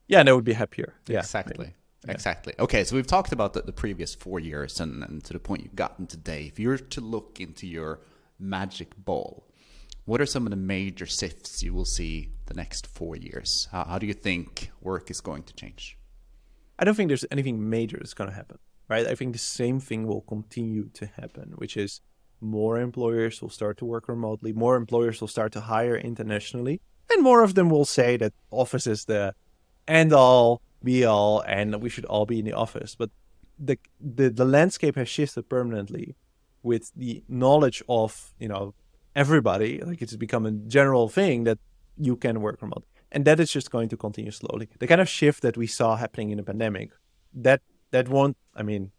Yeah, 0.08 0.18
and 0.18 0.28
they 0.28 0.32
would 0.32 0.44
be 0.44 0.54
happier. 0.54 0.94
Yeah, 1.06 1.20
exactly. 1.20 1.74
Yeah. 2.08 2.14
Exactly. 2.14 2.54
Okay, 2.58 2.84
so 2.84 2.96
we've 2.96 3.06
talked 3.06 3.32
about 3.32 3.52
the, 3.52 3.62
the 3.62 3.72
previous 3.72 4.14
four 4.14 4.40
years 4.40 4.80
and, 4.80 5.02
and 5.04 5.22
to 5.24 5.34
the 5.34 5.38
point 5.38 5.62
you've 5.62 5.76
gotten 5.76 6.06
today. 6.06 6.46
If 6.46 6.58
you 6.58 6.68
were 6.68 6.78
to 6.78 7.00
look 7.00 7.38
into 7.38 7.66
your 7.66 8.00
magic 8.38 8.96
ball, 8.96 9.46
what 10.06 10.20
are 10.22 10.26
some 10.26 10.46
of 10.46 10.50
the 10.50 10.56
major 10.56 11.04
shifts 11.04 11.62
you 11.62 11.74
will 11.74 11.84
see 11.84 12.30
the 12.46 12.54
next 12.54 12.86
four 12.86 13.14
years? 13.14 13.68
How, 13.70 13.84
how 13.84 13.98
do 13.98 14.06
you 14.06 14.14
think 14.14 14.70
work 14.80 15.10
is 15.10 15.20
going 15.20 15.42
to 15.44 15.54
change? 15.54 15.98
I 16.78 16.84
don't 16.84 16.94
think 16.94 17.08
there's 17.08 17.26
anything 17.30 17.68
major 17.68 17.98
that's 17.98 18.14
going 18.14 18.30
to 18.30 18.36
happen, 18.36 18.58
right? 18.88 19.06
I 19.06 19.14
think 19.14 19.32
the 19.32 19.38
same 19.38 19.78
thing 19.78 20.06
will 20.06 20.22
continue 20.22 20.88
to 20.94 21.06
happen, 21.06 21.52
which 21.56 21.76
is 21.76 22.00
more 22.40 22.80
employers 22.80 23.42
will 23.42 23.50
start 23.50 23.76
to 23.78 23.84
work 23.84 24.08
remotely, 24.08 24.52
more 24.52 24.76
employers 24.76 25.20
will 25.20 25.28
start 25.28 25.52
to 25.52 25.60
hire 25.60 25.96
internationally, 25.96 26.80
and 27.10 27.22
more 27.22 27.42
of 27.42 27.54
them 27.54 27.68
will 27.68 27.84
say 27.84 28.16
that 28.16 28.32
office 28.50 28.86
is 28.86 29.04
the 29.04 29.34
end 29.86 30.12
all 30.12 30.62
be 30.82 31.04
all 31.04 31.40
and 31.40 31.82
we 31.82 31.88
should 31.88 32.04
all 32.06 32.26
be 32.26 32.38
in 32.38 32.44
the 32.44 32.52
office. 32.52 32.94
But 32.94 33.10
the 33.58 33.78
the, 34.00 34.30
the 34.30 34.44
landscape 34.44 34.96
has 34.96 35.08
shifted 35.08 35.48
permanently 35.48 36.16
with 36.62 36.92
the 36.94 37.22
knowledge 37.28 37.82
of, 37.88 38.32
you 38.38 38.48
know, 38.48 38.74
everybody. 39.14 39.80
Like 39.80 40.02
it's 40.02 40.16
become 40.16 40.46
a 40.46 40.52
general 40.52 41.08
thing 41.08 41.44
that 41.44 41.58
you 41.96 42.16
can 42.16 42.40
work 42.40 42.62
remote 42.62 42.84
and 43.10 43.24
that 43.24 43.40
is 43.40 43.50
just 43.50 43.70
going 43.70 43.88
to 43.88 43.96
continue 43.96 44.30
slowly. 44.30 44.68
The 44.78 44.86
kind 44.86 45.00
of 45.00 45.08
shift 45.08 45.42
that 45.42 45.56
we 45.56 45.66
saw 45.66 45.96
happening 45.96 46.30
in 46.30 46.36
the 46.36 46.42
pandemic, 46.42 46.90
that 47.34 47.62
that 47.90 48.08
won't. 48.08 48.36
I 48.54 48.62
mean, 48.62 48.92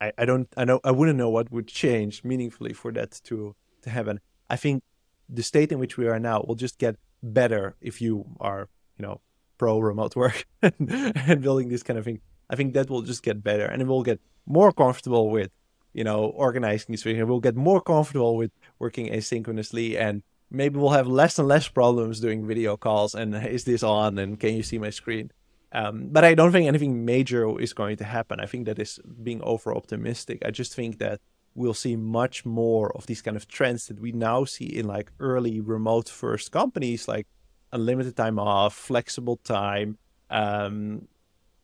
I, 0.00 0.12
I 0.18 0.24
don't. 0.24 0.48
I 0.56 0.64
know. 0.64 0.80
I 0.84 0.90
wouldn't 0.90 1.18
know 1.18 1.30
what 1.30 1.50
would 1.50 1.66
change 1.66 2.22
meaningfully 2.24 2.72
for 2.72 2.92
that 2.92 3.20
to 3.24 3.54
to 3.82 3.90
happen. 3.90 4.20
I 4.48 4.56
think 4.56 4.82
the 5.28 5.42
state 5.42 5.72
in 5.72 5.78
which 5.78 5.96
we 5.96 6.06
are 6.06 6.20
now 6.20 6.44
will 6.46 6.54
just 6.54 6.78
get 6.78 6.96
better 7.22 7.74
if 7.80 8.00
you 8.00 8.24
are, 8.38 8.68
you 8.96 9.04
know, 9.04 9.20
pro 9.58 9.78
remote 9.78 10.16
work 10.16 10.46
and, 10.62 11.42
building 11.42 11.68
this 11.68 11.82
kind 11.82 11.98
of 11.98 12.04
thing. 12.04 12.20
I 12.48 12.56
think 12.56 12.74
that 12.74 12.90
will 12.90 13.02
just 13.02 13.22
get 13.22 13.42
better, 13.42 13.66
and 13.66 13.82
it 13.82 13.88
will 13.88 14.02
get 14.02 14.20
more 14.46 14.72
comfortable 14.72 15.30
with, 15.30 15.50
you 15.92 16.04
know, 16.04 16.26
organizing 16.26 16.92
these 16.92 17.02
things. 17.02 17.22
We'll 17.24 17.40
get 17.40 17.56
more 17.56 17.80
comfortable 17.80 18.36
with 18.36 18.52
working 18.78 19.08
asynchronously 19.08 19.98
and 19.98 20.22
maybe 20.50 20.78
we'll 20.78 20.90
have 20.90 21.08
less 21.08 21.38
and 21.38 21.48
less 21.48 21.68
problems 21.68 22.20
doing 22.20 22.46
video 22.46 22.76
calls 22.76 23.14
and 23.14 23.34
is 23.46 23.64
this 23.64 23.82
on 23.82 24.18
and 24.18 24.38
can 24.38 24.54
you 24.54 24.62
see 24.62 24.78
my 24.78 24.90
screen 24.90 25.30
um, 25.72 26.08
but 26.10 26.24
i 26.24 26.34
don't 26.34 26.52
think 26.52 26.66
anything 26.66 27.04
major 27.04 27.60
is 27.60 27.72
going 27.72 27.96
to 27.96 28.04
happen 28.04 28.40
i 28.40 28.46
think 28.46 28.66
that 28.66 28.78
is 28.78 28.98
being 29.22 29.42
over 29.42 29.74
optimistic 29.74 30.42
i 30.44 30.50
just 30.50 30.74
think 30.74 30.98
that 30.98 31.20
we'll 31.54 31.74
see 31.74 31.96
much 31.96 32.44
more 32.44 32.94
of 32.96 33.06
these 33.06 33.22
kind 33.22 33.36
of 33.36 33.48
trends 33.48 33.86
that 33.86 34.00
we 34.00 34.12
now 34.12 34.44
see 34.44 34.66
in 34.66 34.86
like 34.86 35.10
early 35.18 35.60
remote 35.60 36.08
first 36.08 36.52
companies 36.52 37.08
like 37.08 37.26
unlimited 37.72 38.16
time 38.16 38.38
off 38.38 38.74
flexible 38.74 39.36
time 39.38 39.98
um, 40.30 41.06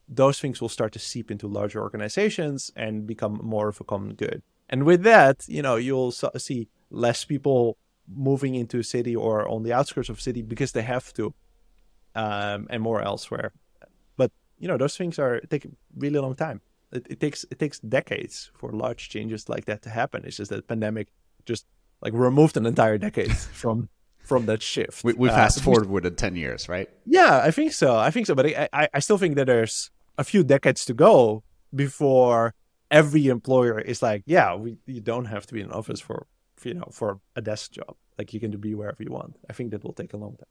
those 0.07 0.39
things 0.39 0.61
will 0.61 0.69
start 0.69 0.91
to 0.91 0.99
seep 0.99 1.31
into 1.31 1.47
larger 1.47 1.81
organizations 1.81 2.71
and 2.75 3.07
become 3.07 3.39
more 3.43 3.67
of 3.67 3.79
a 3.81 3.83
common 3.83 4.13
good 4.13 4.41
and 4.69 4.83
with 4.83 5.03
that 5.03 5.45
you 5.47 5.61
know 5.61 5.75
you'll 5.75 6.11
see 6.11 6.67
less 6.89 7.25
people 7.25 7.77
moving 8.07 8.55
into 8.55 8.79
a 8.79 8.83
city 8.83 9.15
or 9.15 9.47
on 9.47 9.63
the 9.63 9.73
outskirts 9.73 10.09
of 10.09 10.17
a 10.17 10.21
city 10.21 10.41
because 10.41 10.71
they 10.71 10.81
have 10.81 11.13
to, 11.13 11.33
um, 12.15 12.67
and 12.69 12.81
more 12.81 13.01
elsewhere. 13.01 13.51
But 14.17 14.31
you 14.59 14.67
know, 14.67 14.77
those 14.77 14.97
things 14.97 15.19
are 15.19 15.39
take 15.41 15.67
really 15.95 16.19
long 16.19 16.35
time. 16.35 16.61
It, 16.91 17.07
it, 17.09 17.19
takes 17.19 17.43
it 17.49 17.59
takes 17.59 17.79
decades 17.79 18.51
for 18.53 18.71
large 18.71 19.09
changes 19.09 19.49
like 19.49 19.65
that 19.65 19.81
to 19.83 19.89
happen. 19.89 20.23
It's 20.25 20.37
just 20.37 20.51
that 20.51 20.67
pandemic 20.67 21.07
just 21.45 21.65
like 22.01 22.13
removed 22.13 22.57
an 22.57 22.65
entire 22.65 22.97
decade 22.97 23.35
from 23.61 23.89
from 24.23 24.45
that 24.47 24.61
shift. 24.61 25.03
We, 25.03 25.13
we 25.13 25.29
uh, 25.29 25.35
fast 25.35 25.59
uh, 25.59 25.61
forwarded 25.61 26.17
ten 26.17 26.35
years, 26.35 26.67
right? 26.67 26.89
Yeah, 27.05 27.41
I 27.43 27.51
think 27.51 27.73
so. 27.73 27.95
I 27.95 28.11
think 28.11 28.27
so. 28.27 28.35
But 28.35 28.47
I, 28.47 28.69
I 28.73 28.89
I 28.93 28.99
still 28.99 29.17
think 29.17 29.35
that 29.35 29.47
there's 29.47 29.91
a 30.17 30.23
few 30.23 30.43
decades 30.43 30.85
to 30.85 30.93
go 30.93 31.43
before 31.73 32.53
every 32.89 33.27
employer 33.27 33.79
is 33.79 34.01
like, 34.01 34.23
yeah, 34.25 34.55
we 34.55 34.77
you 34.85 35.01
don't 35.01 35.25
have 35.25 35.45
to 35.47 35.53
be 35.53 35.61
in 35.61 35.67
an 35.67 35.73
office 35.73 35.99
for 35.99 36.27
you 36.65 36.73
know, 36.73 36.87
for 36.91 37.19
a 37.35 37.41
desk 37.41 37.71
job. 37.71 37.95
Like 38.17 38.33
you 38.33 38.39
can 38.39 38.51
be 38.57 38.75
wherever 38.75 39.01
you 39.01 39.11
want. 39.11 39.35
I 39.49 39.53
think 39.53 39.71
that 39.71 39.83
will 39.83 39.93
take 39.93 40.13
a 40.13 40.17
long 40.17 40.35
time. 40.35 40.47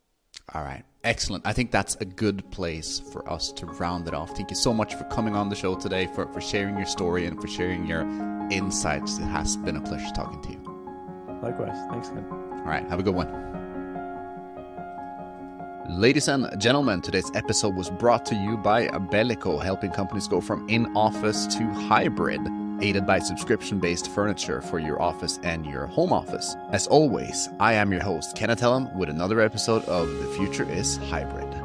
All 0.54 0.62
right. 0.62 0.82
Excellent. 1.04 1.46
I 1.46 1.52
think 1.52 1.70
that's 1.70 1.94
a 1.96 2.04
good 2.04 2.50
place 2.50 3.00
for 3.12 3.30
us 3.30 3.52
to 3.52 3.66
round 3.66 4.08
it 4.08 4.14
off. 4.14 4.35
Thank 4.37 4.50
you 4.50 4.56
so 4.56 4.72
much 4.72 4.94
for 4.94 5.04
coming 5.04 5.37
on 5.37 5.48
the 5.48 5.54
show 5.54 5.76
today, 5.76 6.08
for, 6.14 6.26
for 6.32 6.40
sharing 6.40 6.76
your 6.76 6.87
story 6.87 7.26
and 7.26 7.40
for 7.40 7.46
sharing 7.46 7.87
your 7.87 8.02
insights. 8.50 9.18
It 9.18 9.24
has 9.24 9.56
been 9.56 9.76
a 9.76 9.80
pleasure 9.80 10.12
talking 10.14 10.42
to 10.42 10.50
you. 10.50 11.38
Likewise. 11.42 11.78
Thanks, 11.90 12.08
Ken. 12.08 12.26
All 12.30 12.64
right. 12.64 12.88
Have 12.88 12.98
a 12.98 13.02
good 13.02 13.14
one. 13.14 13.51
Ladies 15.88 16.29
and 16.29 16.49
gentlemen, 16.61 17.01
today's 17.01 17.31
episode 17.35 17.75
was 17.75 17.90
brought 17.90 18.25
to 18.27 18.37
you 18.37 18.57
by 18.57 18.87
Bellico, 18.87 19.61
helping 19.61 19.90
companies 19.90 20.29
go 20.29 20.40
from 20.40 20.68
in 20.68 20.87
office 20.97 21.47
to 21.57 21.64
hybrid 21.88 22.40
aided 22.81 23.07
by 23.07 23.18
subscription 23.18 23.81
based 23.81 24.09
furniture 24.11 24.61
for 24.61 24.79
your 24.79 25.01
office 25.03 25.38
and 25.42 25.66
your 25.66 25.87
home 25.87 26.12
office. 26.12 26.57
As 26.71 26.87
always, 26.87 27.49
I 27.59 27.75
am 27.75 27.92
your 27.92 28.03
host, 28.03 28.37
Kenneth 28.37 28.61
Hellem, 28.61 28.95
with 28.95 29.09
another 29.09 29.40
episode 29.40 29.85
of 29.85 30.09
The 30.09 30.27
Future 30.37 30.68
is 30.71 30.99
Hybrid. 30.99 31.62